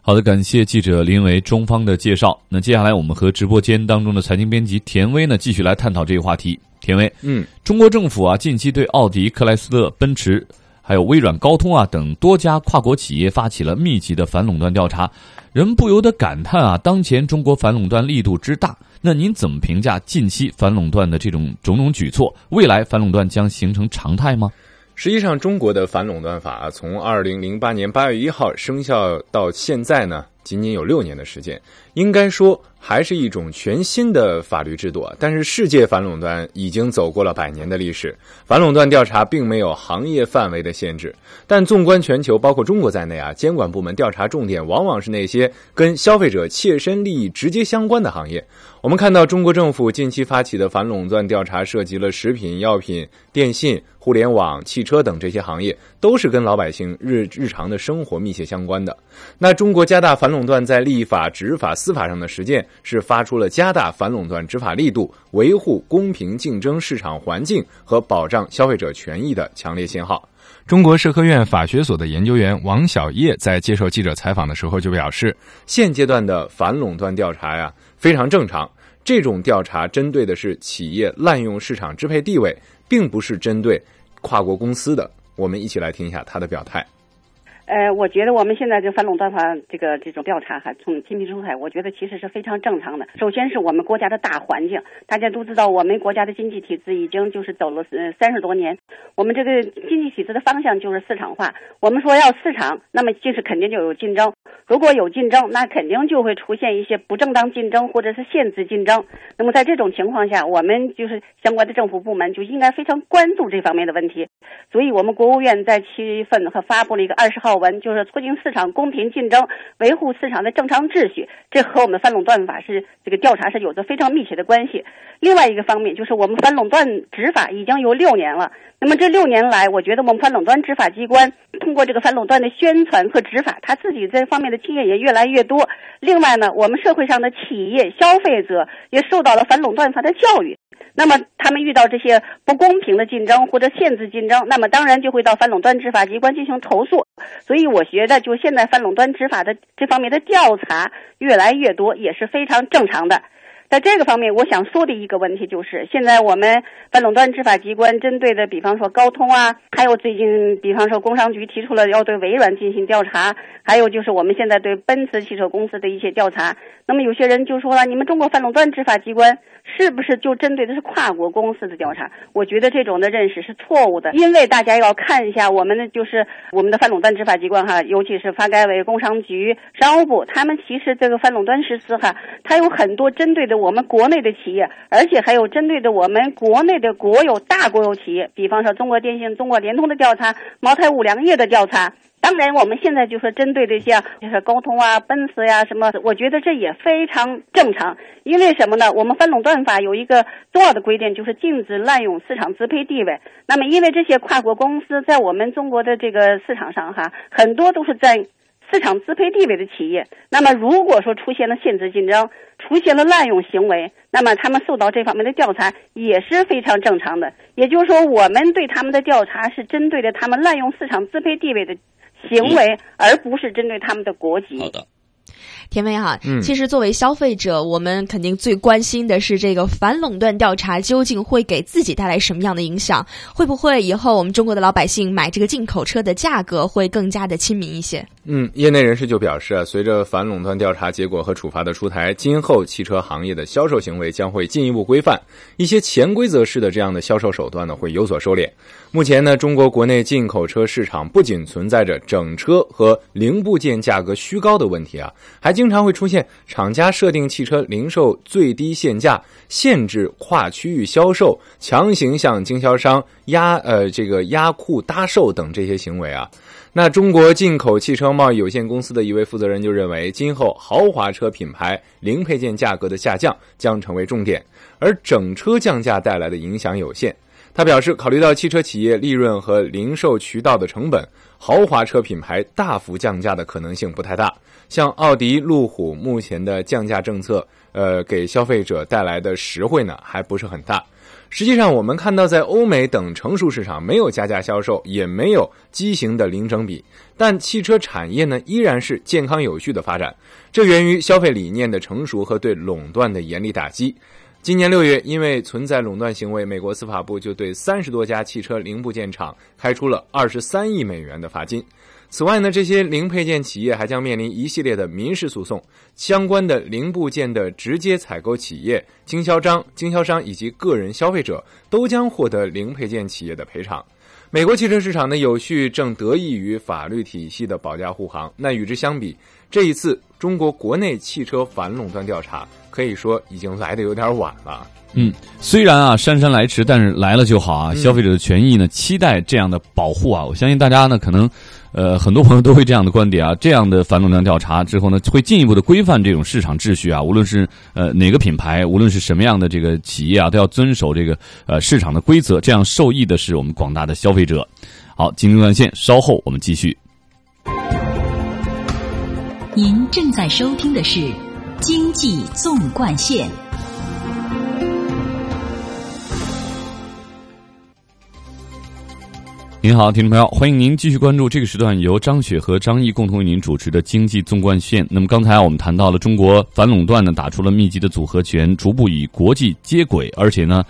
[0.02, 2.38] 好的，感谢记者林维中方的介绍。
[2.50, 6.60] 那接下来我们和直播间当中的财经编辑田威呢，继续来探讨这个话题。
[6.82, 10.46] 田威，嗯，中国政府啊，近期对奥迪、克莱斯勒、奔驰。
[10.88, 15.10] 还有微软、高通啊等多家跨国企业发起了密集的反垄断调查，
[15.56, 18.78] 人不由得感叹啊，当前中国反垄断力度之大。
[19.00, 22.36] 那您怎么评价近期反垄断的这种种种举措？
[22.50, 24.52] 未来反垄断将形成常态吗？
[24.96, 31.62] 实际上，中国的反垄断法从二零零八年八月一号生效到现在呢，仅仅有六年的时间，
[31.94, 32.62] 应该说。
[32.88, 38.16] 还是一种全新的法律制度，但是世界反垄断已经走过了百年的历史。
[38.46, 41.12] 反垄断调查并没有行业范围的限制，
[41.48, 48.46] 但纵观全球，包括中国在内啊，监管部门调查重点往往是那些跟消费者切身利益直接相关的行业。
[48.82, 58.96] 我们看到，中国政府近期发起的反垄断调查涉及了食品药品、电信、互联网、汽车等这些行业，都是跟老百姓日日常的生活密切相关的。
[59.40, 62.64] 那中国加大反垄断在立法、执法、司法上的实践。
[62.84, 70.28] 是发出了加大反垄断执法力度、维护公平竞争市场环境和保障消费者权益的强烈信号。
[70.68, 75.36] 中国社科院法学所的研究员王小叶在接受记者采访的时候就表示，
[75.66, 78.70] 现阶段的反垄断调查呀非常正常，
[79.04, 82.56] 这种调查针对的是企业滥用市场支配地位，
[82.88, 83.82] 并不是针对
[84.22, 85.10] 跨国公司的。
[85.36, 86.86] 我们一起来听一下他的表态。
[87.66, 93.08] 呃，我觉得我们现在这反垄断法这个这种调查哈，从新品出台，我觉得其实是非常正常的。
[93.18, 98.78] 首先是我们国家的大环境，大家都知道，我们国家的经济体制已经就是走了呃三十多年，
[99.16, 101.56] 我们这个经济体制的方向就是市场化。
[101.80, 104.32] 我们说要市场，那么就是肯定就有竞争，
[104.68, 109.06] 如果有竞争，那肯定就会出现一些不正当竞争或者是限制竞争。
[109.38, 114.28] 那么在这种情况下，我们就是相关的政府部门就应该非常关注这方面的问题。
[114.72, 117.56] 所以我们国务院在七月份和发布了一个二十号。
[117.56, 119.48] 文就是促进市场公平竞争，
[119.80, 124.84] 维护市场的正常秩序，这和我们反垄断法是这个调查是有着非常密切的关系。
[125.22, 131.32] 另外一个方面就是我们反垄断执法已经有六年了，那么这六年来，我觉得我们反垄断执法机关
[131.62, 135.70] 通过这个反垄断的宣传和执法，他自己在方面的经验也越来越多。
[136.02, 140.58] 另外呢，我们社会上的企业消费者也受到了反垄断法的教育。
[140.94, 147.06] 那么他们遇到这些不公平的竞争或者限制竞争，那么当然就会到反垄断执法机关进行投诉。
[147.48, 153.22] 所以我觉得，就现在反垄断执法的这方面的调查越来越多，也是非常正常的。
[153.68, 166.56] 在这个方面，我想说的一个问题就是，现在我们反垄断执法机关针对的，比方说高通啊，还有最近，比方说工商局提出了要对微软进行调查，还有就是我们现在对奔驰汽车公司的一些调查。
[166.86, 172.12] 那么有些人就说了，你们中国反垄断执法机关是不是就针对的是跨国公司的调查？
[172.34, 183.55] 我觉得这种的认识是错误的，因为大家要看一下我们的就是我们的反垄断执法机关哈，尤其是发改委、工商局、商务部，他们其实这个反垄断实施哈，它有很多针对的。
[183.58, 191.94] 我们国内的企业，而且还有针对着我们国内的国有大国有企业，比方说中国电信、中国联通的调查，茅台、五粮液的调查。
[192.22, 197.98] 当然，我们现在就是针对这些，就是高通啊、奔驰呀什么，我觉得这也非常正常。
[198.24, 198.92] 因为什么呢？
[198.94, 203.20] 我们反垄断法有一个重要的规定，就是禁止滥用市场支配地位。
[203.48, 208.26] 那么，因为这些跨国公司在我们中国的这个市场上，哈，很多都是在
[208.76, 210.06] 市场支配地位的企业。
[210.30, 217.32] 那么，如果说出现了限制竞争，出现了滥用行为，那么他们受到这方面的调查也是非常正常的。
[217.56, 221.74] 也就是说，我们对他们的调查是针对的他们滥用市场支配地位的。
[222.28, 224.58] 行为，而不是针对他们的国籍。
[224.58, 224.88] 好的。
[225.70, 233.06] 田威哈，嗯其实作为消费者，我们肯定最关心的是这个反垄断调查究竟会给自己带来什么样的影响？
[233.34, 238.06] 会不会以后我们中国的老百姓买这个进口车的价格会更加的亲民一些？
[238.28, 245.20] 嗯，业内人士就表示啊，随着反垄断调查结果和处罚的出台，今后汽车行业的销售行为将会进一步规范，
[245.58, 248.50] 一些潜规则式的这样的销售手段呢会有所收敛。
[248.92, 266.30] 目前呢，中国国内进口车市场不仅存在着整车和零部件价格虚高的问题啊，还经常会出现厂家设定汽车零售最低限价、限制跨区域销售、强行向经销商压呃这个压库搭售等这些行为啊。
[266.74, 274.46] 那中国进口汽车贸易有限公司的一位负责人就认为，今后豪华车品牌零配件价格的下降将成为重点，
[274.78, 277.16] 而整车降价带来的影响有限。
[277.54, 284.34] 他表示，考虑到汽车企业利润和零售渠道的成本，豪华车品牌大幅降价的可能性不太大。
[284.76, 290.84] 像奥迪、路虎目前的降价政策，呃，给消费者带来的实惠呢，还不是很大。
[291.30, 296.84] 实际上，我们看到在欧美等成熟市场没有加价销售，也没有畸形的零整比，
[297.16, 300.14] 但汽车产业呢依然是健康有序的发展。
[300.52, 303.96] 这源于消费理念的成熟和对垄断的严厉打击。
[304.46, 311.66] 今年六月，因为存在垄断行为，美国司法部就对三十多家汽车零部件厂开出了二十三亿美元的罚金。
[312.12, 315.60] 此外呢，这些零配件企业还将面临一系列的民事诉讼，
[315.96, 323.84] 相关的零部件的直接采购企业、经销商、经销商以及个人消费者都将获得零配件企业的赔偿。
[324.30, 328.32] 美国汽车市场的有序正得益于法律体系的保驾护航。
[328.36, 329.16] 那与之相比，
[329.56, 334.68] 这一次中国国内汽车反垄断调查可以说已经来的有点晚了。
[334.96, 337.72] 嗯，虽然啊姗姗来迟，但是来了就好啊。
[337.72, 340.26] 嗯消费者的权益呢，期待这样的保护啊。
[340.26, 341.30] 我相信大家呢，可能
[341.72, 343.34] 呃很多朋友都会这样的观点啊。
[343.40, 347.02] 这样的反垄断调查之后呢，会进一步的规范这种市场秩序啊。
[347.02, 352.42] 无论是呃哪个品牌，无论是什么样的这个企业啊，都要遵守这个呃市场的规则。
[352.42, 354.46] 这样受益的是我们广大的消费者。
[354.98, 356.78] 好，金融断线，稍后我们继续。
[359.56, 361.00] 您正在收听的是
[361.62, 363.26] 《经济纵贯线》。
[369.62, 374.86] 您好，听众朋友，欢迎您继续关注这个时段由张雪和张毅共同为您主持的经济纵贯线。
[374.90, 380.66] 那么刚才我们谈到了中国反垄断呢，打出了密集的组合拳，逐步与国际接轨，而且呢。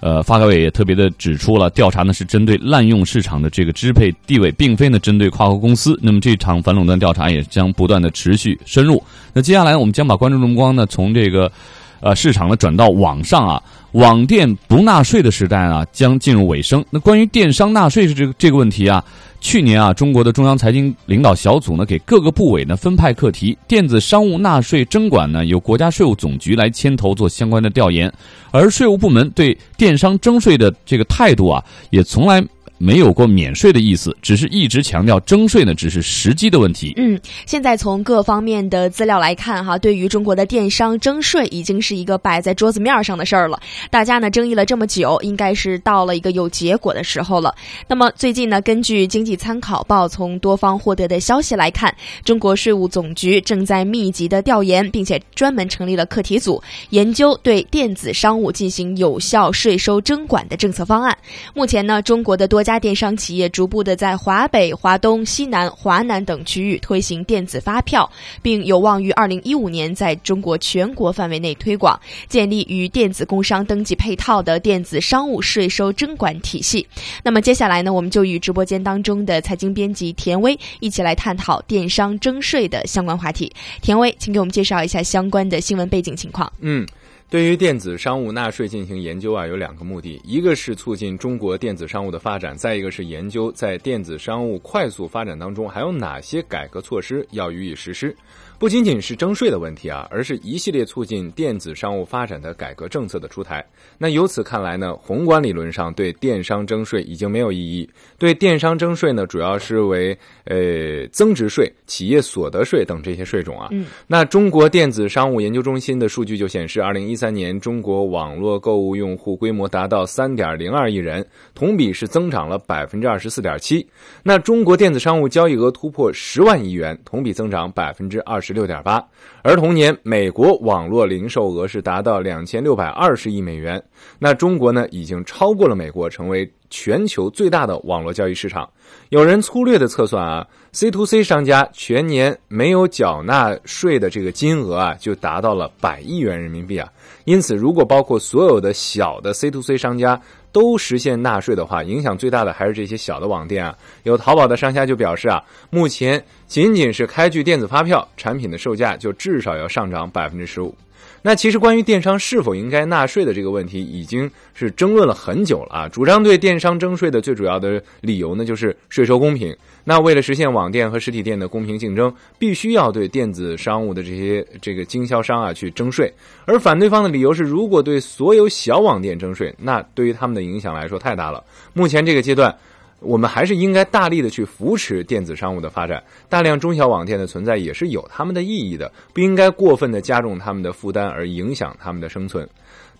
[0.00, 5.98] 呃，发改委也特别的指出了，调查呢是针对滥用市场的这个支配地位，并非呢针对跨国公司。
[6.02, 9.02] 那么这场反垄断调查也将不断的持续深入。
[9.32, 11.52] 那接下来我们将把关注目光呢从这个
[12.00, 13.62] 呃市场呢转到网上啊，
[13.92, 16.84] 网店不纳税的时代啊将进入尾声。
[16.90, 19.04] 那关于电商纳税是这个这个问题啊，
[19.40, 28.12] 去年啊中国的中央财经领导小组呢给各个部委呢分派课题，电子商务纳税征管呢由国家税务总局来牵头做相关的调研，
[28.50, 32.42] 而税务部门对电商征税的这个态度啊也从来。
[32.82, 36.94] 没有过免税的意思，只是一直强调征税呢，只是时机的问题。
[36.96, 43.60] 嗯，现在从各方面的资料来看，哈，对于中国的电商征税已经是一个摆在桌子面上的事儿了。
[43.90, 47.54] 大家呢争议了这么久，应该是到了一个有结果的时候了。
[47.86, 61.14] 那么最近呢，根据经济参考报从多方获得的消息来看，中国税务总局正在密集的调研，并且专门成立了课题组，研究对电子商务进行有效税收征管的政策方案。
[61.52, 68.08] 目前呢，中国的多家家电商企业逐步的在华北、华东、西南、华南等区域推行电子发票，
[68.40, 71.98] 并有望于二零一五年在中国全国范围内推广，
[72.28, 76.86] 建立与电子工商登记配套的电子商务税收征管体系。
[77.24, 83.52] 那么接下来呢，我们就与直播间当中的财经编辑田威一起来探讨电商征税的相关话题。
[83.82, 86.50] 田威，请给我们介绍一下相关的新闻背景情况。
[86.60, 86.86] 嗯。
[87.30, 98.16] 对于电子商务纳税进行研究啊，有两个目的，一个是促进中国电子商务的发展，再一个是研究在电子商务快速发展当中还有哪些改革措施要予以实施。
[98.60, 103.64] 不仅仅是征税的问题啊，而是一系列促进电子商务发展的改革政策的出台。
[103.96, 107.88] 那由此看来呢，宏观理论上对电商征税已经没有意义。
[108.18, 113.68] 对电商征税呢，主要是为呃增值税、企业所得税等这些税种啊。
[113.70, 113.86] 嗯。
[114.06, 123.88] 那中国电子商务研究中心的数据就显示，二零一三年中国网络购物用户规模达到三点零二亿人，同比是增长了百分之二十四点七。
[124.22, 128.49] 那中国电子商务交易额突破十万亿元，同比增长百分之二十。
[128.50, 129.00] 十六点八，
[129.44, 133.80] 而同年美国网络零售额是达到两千六百二十亿美元，
[134.18, 138.68] 那中国呢已经超过了美国，成为全球最大的网络交易市场。
[139.10, 146.88] 有人粗略的测算啊，C to C 商家全年没有缴纳税的这个金额啊，就达到了百亿元人民币啊。
[147.24, 150.20] 因此，如果包括所有的小的 C to C 商家。
[150.52, 153.76] 都实现纳税的话，影响最大的还是这些小的网店啊。
[154.02, 160.74] 有淘宝的商家就表示啊，目前仅仅是开具电子发票，产品的售价就至少要上涨百分之十五。
[161.22, 165.88] 那其实关于电商是否应该纳税的这个问题，已经是争论了很久了啊。
[165.88, 169.54] 主张对电商征税的最主要的理由呢，就是税收公平。
[169.84, 176.12] 那为了实现网店和实体店的公平竞争，必须要对电子商务的这些这个经销商啊去征税。
[176.44, 181.42] 而反对方的理由是，如果对所有小网店征税，那对于他们的影响来说太大了。
[181.72, 182.54] 目前这个阶段。
[183.02, 192.46] 我们还是应该大力的去扶持电子商务的发展，大量中小网店的存在也是有他们的意义的，不应该过分的加重他们的负担而影响他们的生存。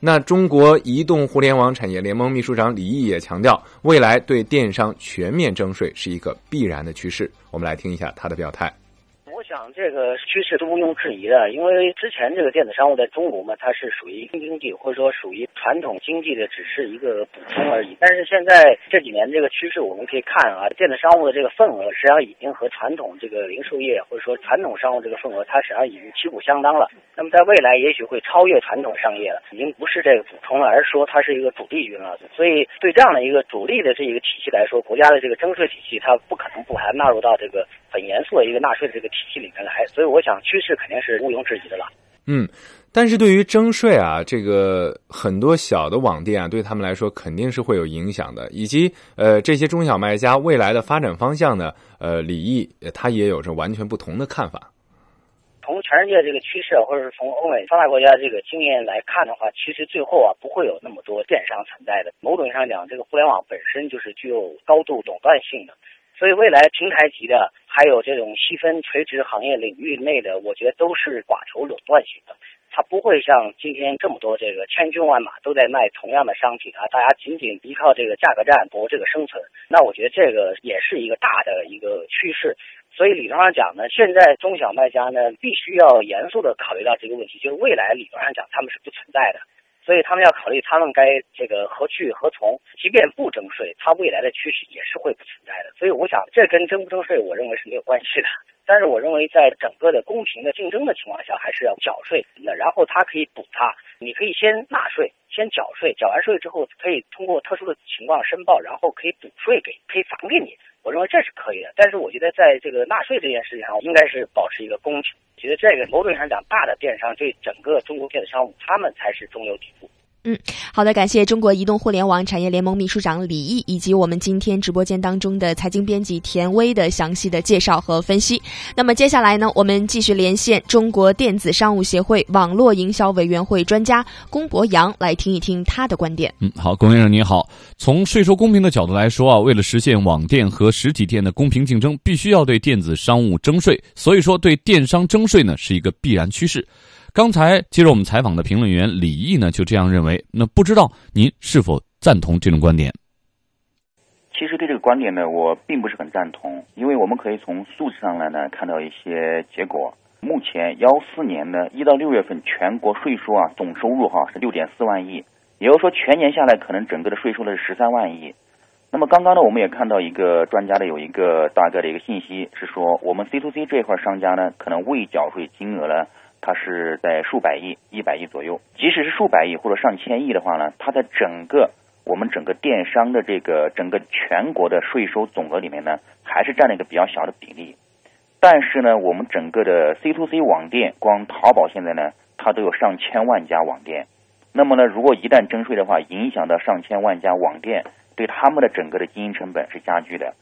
[0.03, 7.31] 那中国移动互联网产业联盟秘书长李毅也强调，未来对电商全面征税是一个必然的趋势。
[7.51, 8.73] 我们来听一下他的表态。
[9.51, 17.97] 我想这个趋势都毋庸置疑的，因为之前这个电子商务在中国嘛，它是属于新经济或者说属于传统经济的，只是一个补充而已。
[17.99, 26.87] 但是现在这几年这个趋势，我们可以看啊，电子商务的这个份额实际上已经和传统这个零售业或者说传统商务这个份额，它实际上已经旗鼓相当了。
[27.17, 32.17] 那么在未来也许会超越传统商业了，已经不是这个补充了，而是说它是一个主力军了。
[32.37, 37.67] 所以对这样的一个主力的这一个体系来说，国家的这个征税体系，它不可能不还纳入到这个。
[37.91, 41.87] 很严肃的一个纳税的这个体系里面来，所以我想趋势肯定是毋庸置疑的了。
[42.27, 42.47] 嗯，
[42.93, 54.71] 但是对于征税啊，这个很多小的网店啊，对他们来说肯定是会有影响的，以及呃这些中小卖家未来的发展方向呢，呃李毅他也有着完全不同的看法。
[55.65, 62.13] 从全世界这个趋势，或者是从欧美发达国家这个经验来看的话，其实最后啊不会有那么多电商存在的。
[62.21, 65.75] 某种意义上讲，这个互联网本身就是具有高度垄断性的。
[66.21, 72.37] 所以，未来平台级的，还有这种细分垂直行业领域内的，我觉得都是寡头垄断型的。
[72.71, 79.43] 它不会像今天这么多这个千军万马都在卖同样的商品啊，大家仅仅依靠这个价格战搏这个生存。
[79.71, 82.55] 那我觉得这个也是一个大的一个趋势。
[82.93, 89.41] 所以理论上讲呢，现在中小卖家呢，必须要严肃的考虑到这个问题，就是未来理论上讲他们是不存在的。
[89.85, 95.73] 所以他们要考虑他们该这个何去何从，即便不征税，它未来的趋势也是会不存在的。
[95.79, 98.29] 所以我想，这跟征不征税，我认为是没有关系的。
[98.67, 102.25] 但是我认为，在整个的公平的竞争的情况下，还是要缴税。
[102.37, 110.57] 那然后它可以补它，你可以先纳税，先缴税，缴完税之后可以通过特殊的情况申报，然后可以补税给，可以返给你。
[110.83, 111.73] 我认为这是可以的。
[111.77, 115.13] 但是我觉得，在这个纳税这件事情上，应该是保持一个公平。
[115.37, 119.91] 觉得这个某种意义上讲，大的电商对整个中国电子商务，他们才是中流砥柱。
[120.25, 120.39] 嗯，
[120.75, 128.41] 好的，感谢中国移动互联网产业联盟秘书长李毅以及我们今天直播间当中的财经编辑田威的详细的介绍和分析。
[128.77, 136.33] 那么接下来呢，我们继续连线中国电子商务协会网络营销委员会专家龚博洋，来听一听他的观点。
[136.41, 137.49] 嗯，好，龚先生您好。
[137.79, 143.83] 从税收公平的角度来说啊，为了实现网店和实体店的公平竞争，必须要对电子商务征税。
[143.95, 146.67] 所以说，对电商征税呢是一个必然趋势。
[147.13, 150.25] 刚才接着我们采访的评论员李毅呢，就这样认为。
[150.33, 152.93] 那不知道您是否赞同这种观点？
[154.33, 159.95] 其实对这个观点呢，我并不是很赞同，因为我们可以从数字上来呢看到一些结果。
[160.21, 165.25] 目前幺四年呢一到六月份全国税收啊总收入哈是六点四万亿，
[165.59, 168.35] 也就是说全年下来可能整个的税收呢是十三万亿。
[168.93, 176.07] 那么刚刚呢我们也看到一个专家的有一个大概的一个信息是说，我们 C to C 这一块商家呢可能未缴税金额呢。
[176.41, 178.61] 它是在数百亿、一百亿左右。
[178.77, 181.71] 即使是数百亿或者上千亿的话呢，它在整个
[182.05, 187.77] 我们整个电商的这个整个全国的税收总额里面呢，还是占了一个比较小的比例。
[188.41, 194.07] 但是呢，我们整个的 C to C 网店，光淘宝现在呢，它都有上千万家网店。
[194.53, 197.85] 那么呢，如果一旦征税的话，影响到上千万家网店，
[198.17, 200.35] 对他们的整个的经营成本是加剧的，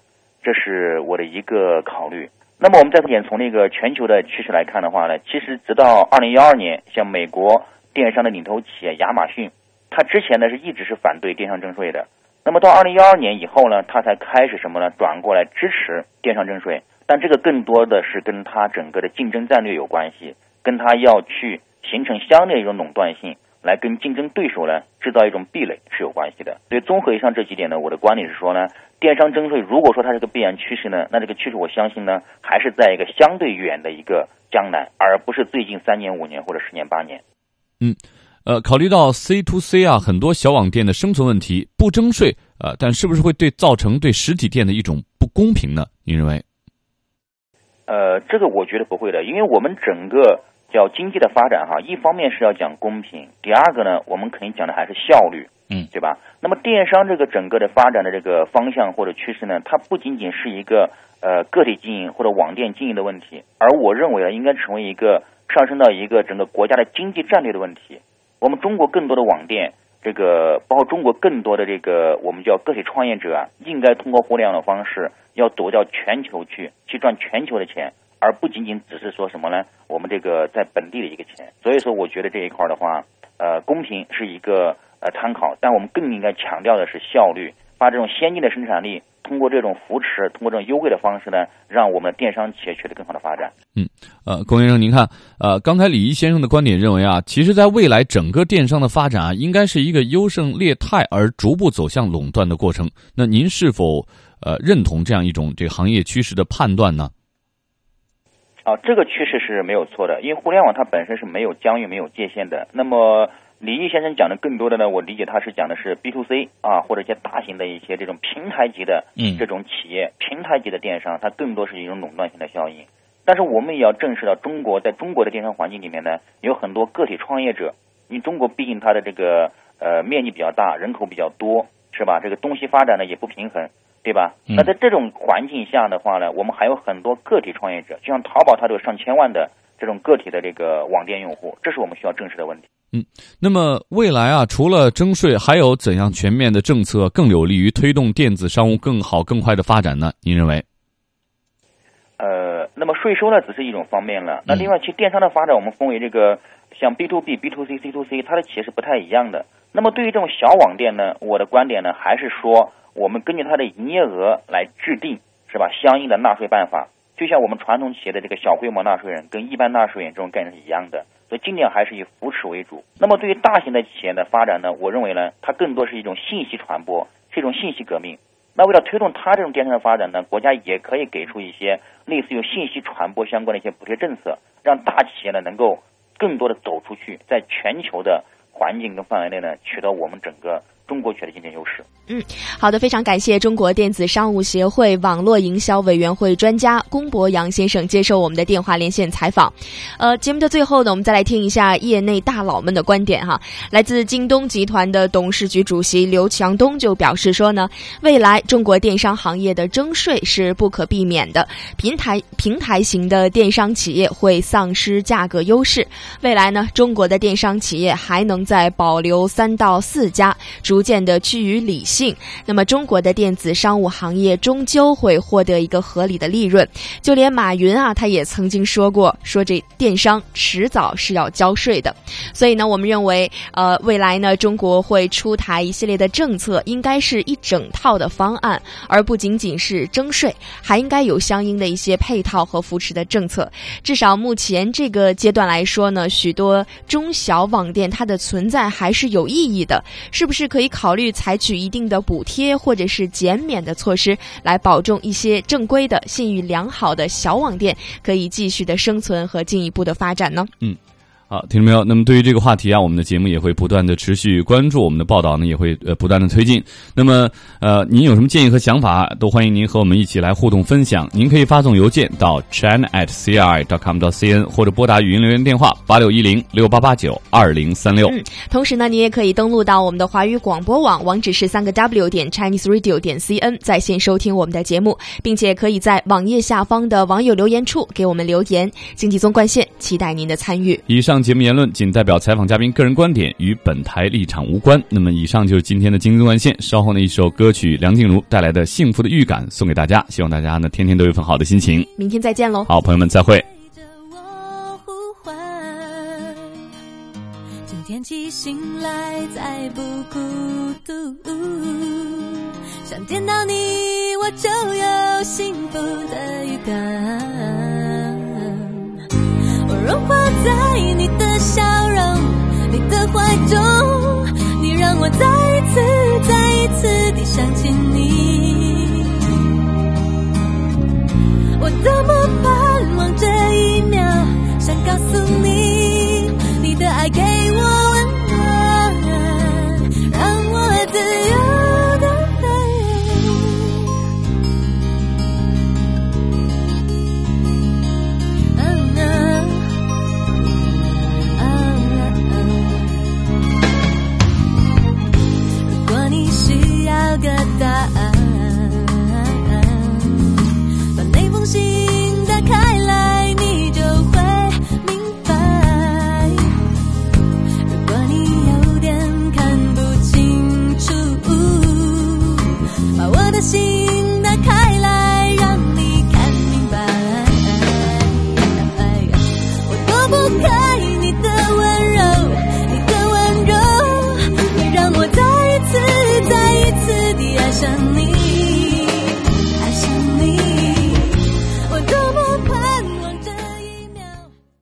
[0.43, 2.31] 这是我的一个考虑。
[2.61, 9.51] 那么我们再点从那个全球的趋势来看的话呢，其实直到二零幺二年，像美国电商的领头企业亚马逊，
[9.91, 12.09] 它之前呢是一直是反对电商征税的。
[12.45, 14.91] 那么到二零幺二年以后呢，它才开始什么呢？
[14.99, 16.83] 转过来支持电商征税。
[17.07, 23.37] 但这个更多的是跟它整个的竞争战略有关系，跟它要去形成相对一种垄断性。
[23.69, 26.57] 来跟竞争对手呢制造一种壁垒是有关系的。
[26.71, 37.21] 所以综合以上这几点呢，我的观点是说呢，电商征税如果说它是个必然趋势呢，那这个趋势我相信呢，还是在一个相对远的一个将来，而不是最近三年、五年或者十年、八年。
[37.81, 37.93] 嗯，
[38.47, 45.85] 呃，考虑到 C to C 啊，很多小网店的生存问题，不征税呃，但是不是会对造成对实体店的一种不公平呢？
[46.07, 46.41] 您认为？
[47.85, 50.41] 呃，这个我觉得不会的，因为我们整个。
[50.71, 56.19] 叫经济的发展哈，一方面是要讲公平，第二个呢，我们肯定讲的还是效率，嗯，对吧？
[56.41, 60.91] 那么电商这个整个的发展的这个方向或者趋势呢，它不仅仅是一个
[61.21, 68.01] 呃个体经营或者网店经营的问题，而我认为呢，应该成为一个上升到一个整个国家的经济战略的问题。
[68.39, 77.95] 我们中国更多的网店，这个包括中国更多的这个我们叫个体创业者啊，应该通过互联网的方式，要走到全球去，去赚全球的钱。
[78.21, 79.63] 而不仅仅只是说什么呢？
[79.89, 83.05] 我们这个在本地的一个钱，所以说我觉得这一块的话，
[83.39, 93.53] 呃，公平是一个呃参考，但我们更应该强调的是效率，把这种先进的生产力通过这种扶持，通过这种优惠的方式呢，让我们电商企业取得更好的发展。
[93.77, 93.89] 嗯，
[94.25, 95.09] 呃，龚先生，您看，
[95.39, 102.91] 呃，刚才李毅先生的观点认为啊，其实在未来整个电商的发展啊，应该是一个优胜劣汰而逐步走向垄断的过程。
[103.15, 104.07] 那您是否
[104.41, 107.11] 呃认同这样一种这个行业趋势的判断呢？
[108.69, 112.69] 啊，这个趋势是没有错的，因为互联网它本身是没有疆域、没有界限的。
[112.73, 119.07] 那么李毅先生讲的更多的呢，我理解他是讲的是 B to C 啊，或者一些大型的一些这种平台级的
[119.39, 122.85] 这种企业、平台级的电商，它更多是一种垄断性的效应。
[123.25, 127.73] 但是我们也要正视到，中国在中国的电商环境里面呢，有很多个体创业者。
[128.11, 129.51] 因为中国毕竟它的这个
[129.81, 132.21] 呃面积比较大，人口比较多，是吧？
[132.23, 133.71] 这个东西发展呢也不平衡。
[134.09, 134.35] 对吧？
[134.47, 142.69] 那在这种环境下的话呢，我们还有很多个体创业者，就像淘宝，它都有上千万的这种个体的这个网店用户，这是我们需要正视的问题。
[142.91, 143.05] 嗯，
[143.39, 150.11] 那么未来啊，除了征税，还有怎样全面的政策更有利于推动电子商务更好、更快的发展呢？
[150.23, 150.65] 您认为？
[152.17, 154.43] 呃，那么税收呢，只是一种方面了。
[154.47, 156.39] 那另外，其实电商的发展，我们分为这个
[156.81, 159.45] 像 B to B、B to C、C to C，它的企业是不太一样的。
[159.73, 162.73] 那么对于这种小网店呢，我的观点呢，还是说。
[162.99, 165.71] 我们根据它的营业额来制定，是吧？
[165.71, 172.83] 相应的纳税办法，就像我们传统企业的这个小规模纳税人跟一般纳税人这种概念是一样的，所以尽量还是以扶持为主。
[172.99, 178.19] 那么对于大型的企业的发展呢，我认为呢，它更多是一种信息传播，是一种信息革命。
[178.57, 185.79] 那为了推动它这种电商的发展呢，国家也可以给出一些类似于信息传播相关的一些补贴政策，让大企业呢能够
[186.19, 190.65] 更多的走出去，在全球的环境跟范围内呢，取得我们整个。
[190.89, 191.85] 中国取得竞争优势。
[192.11, 192.23] 嗯，
[192.59, 199.53] 好的，非常感谢中国电子商务协会网络营销委员会专家龚博洋先生接受我们的电话连线采访。
[199.99, 203.39] 呃，节目的最后呢，我们再来听一下业内大佬们的观点哈。
[203.71, 207.69] 来自京东集团的董事局主席刘强东就表示说呢，
[208.01, 215.87] 未来中国电商行业的征税是不可避免的，平台平台型的电商企业会丧失价格优势。
[216.23, 220.78] 未来呢，中国的电商企业还能在保留三到四家主。
[220.79, 222.15] 逐渐的趋于理性，
[222.47, 226.67] 那么中国的电子商务行业终究会获得一个合理的利润。
[227.03, 231.93] 就连马云啊，他也曾经说过，说这电商迟早是要交税的。
[232.33, 243.51] 所以呢，我们认为，呃，未来呢，中国会出台一系列的政策，应该是一整套的方案，而不仅仅是征税，还应该有相应的一些配套和扶持的政策。
[243.83, 250.68] 至少目前这个阶段来说呢，许多中小网店它的存在还是有意义的，是不是可以？
[250.69, 260.47] 考虑采取一定的补贴或者是减免的措施，来保证一些正规的、信誉良好的小网店可以继续的生存和进一步的发展呢？
[260.61, 260.77] 嗯。
[261.31, 266.65] 好，听众朋友，那么对于这个话题啊，我们的节目也会不断的持续关注，我们的报道呢也会呃不断的推进。
[266.95, 267.29] 那么
[267.61, 271.07] 呃，您有什么建议和想法，都欢迎您和我们一起来互动分享。
[271.13, 278.09] 您可以发送邮件到 china at cri dot com dot cn，或者拨打语音留言电话八六一零六八八九二零三六。
[278.09, 288.73] 嗯，同时呢，你也可以登录到我们的华语广播网，网址是三个 w 点 chinese radio 点 cn，在线收听我们的节目，并且可以在网页下方的网友留言处给我们留言。
[288.95, 290.81] 经济纵贯线，期待您的参与。
[290.87, 291.18] 以上。
[291.23, 294.83] 节目言论仅代表采访嘉宾个人观点，与本台立场无关。
[294.89, 296.57] 那么，以上就是今天的京东万线。
[296.61, 301.87] 稍后呢，一首歌曲梁静茹带来的《幸福的预感》送给大家，希望大家呢天天都有份好的心情。
[301.97, 302.65] 明天再见喽！
[302.65, 303.45] 好，朋友们再会。
[307.67, 309.81] 今天起醒来再不
[310.13, 310.19] 孤
[310.85, 310.93] 独，
[312.85, 313.55] 想见到你，
[314.23, 318.08] 我就有幸福的预感。
[319.89, 320.15] 融化
[320.45, 322.21] 在你的笑容，
[322.71, 323.57] 你的怀中，
[324.61, 325.81] 你让我再一次、
[326.29, 326.83] 再一次
[327.13, 327.97] 地想起你。
[331.59, 332.13] 我多么
[332.43, 333.99] 盼望这一秒，
[334.61, 336.31] 想告诉你，
[336.61, 337.88] 你的爱给我。
[357.59, 358.18] 答案。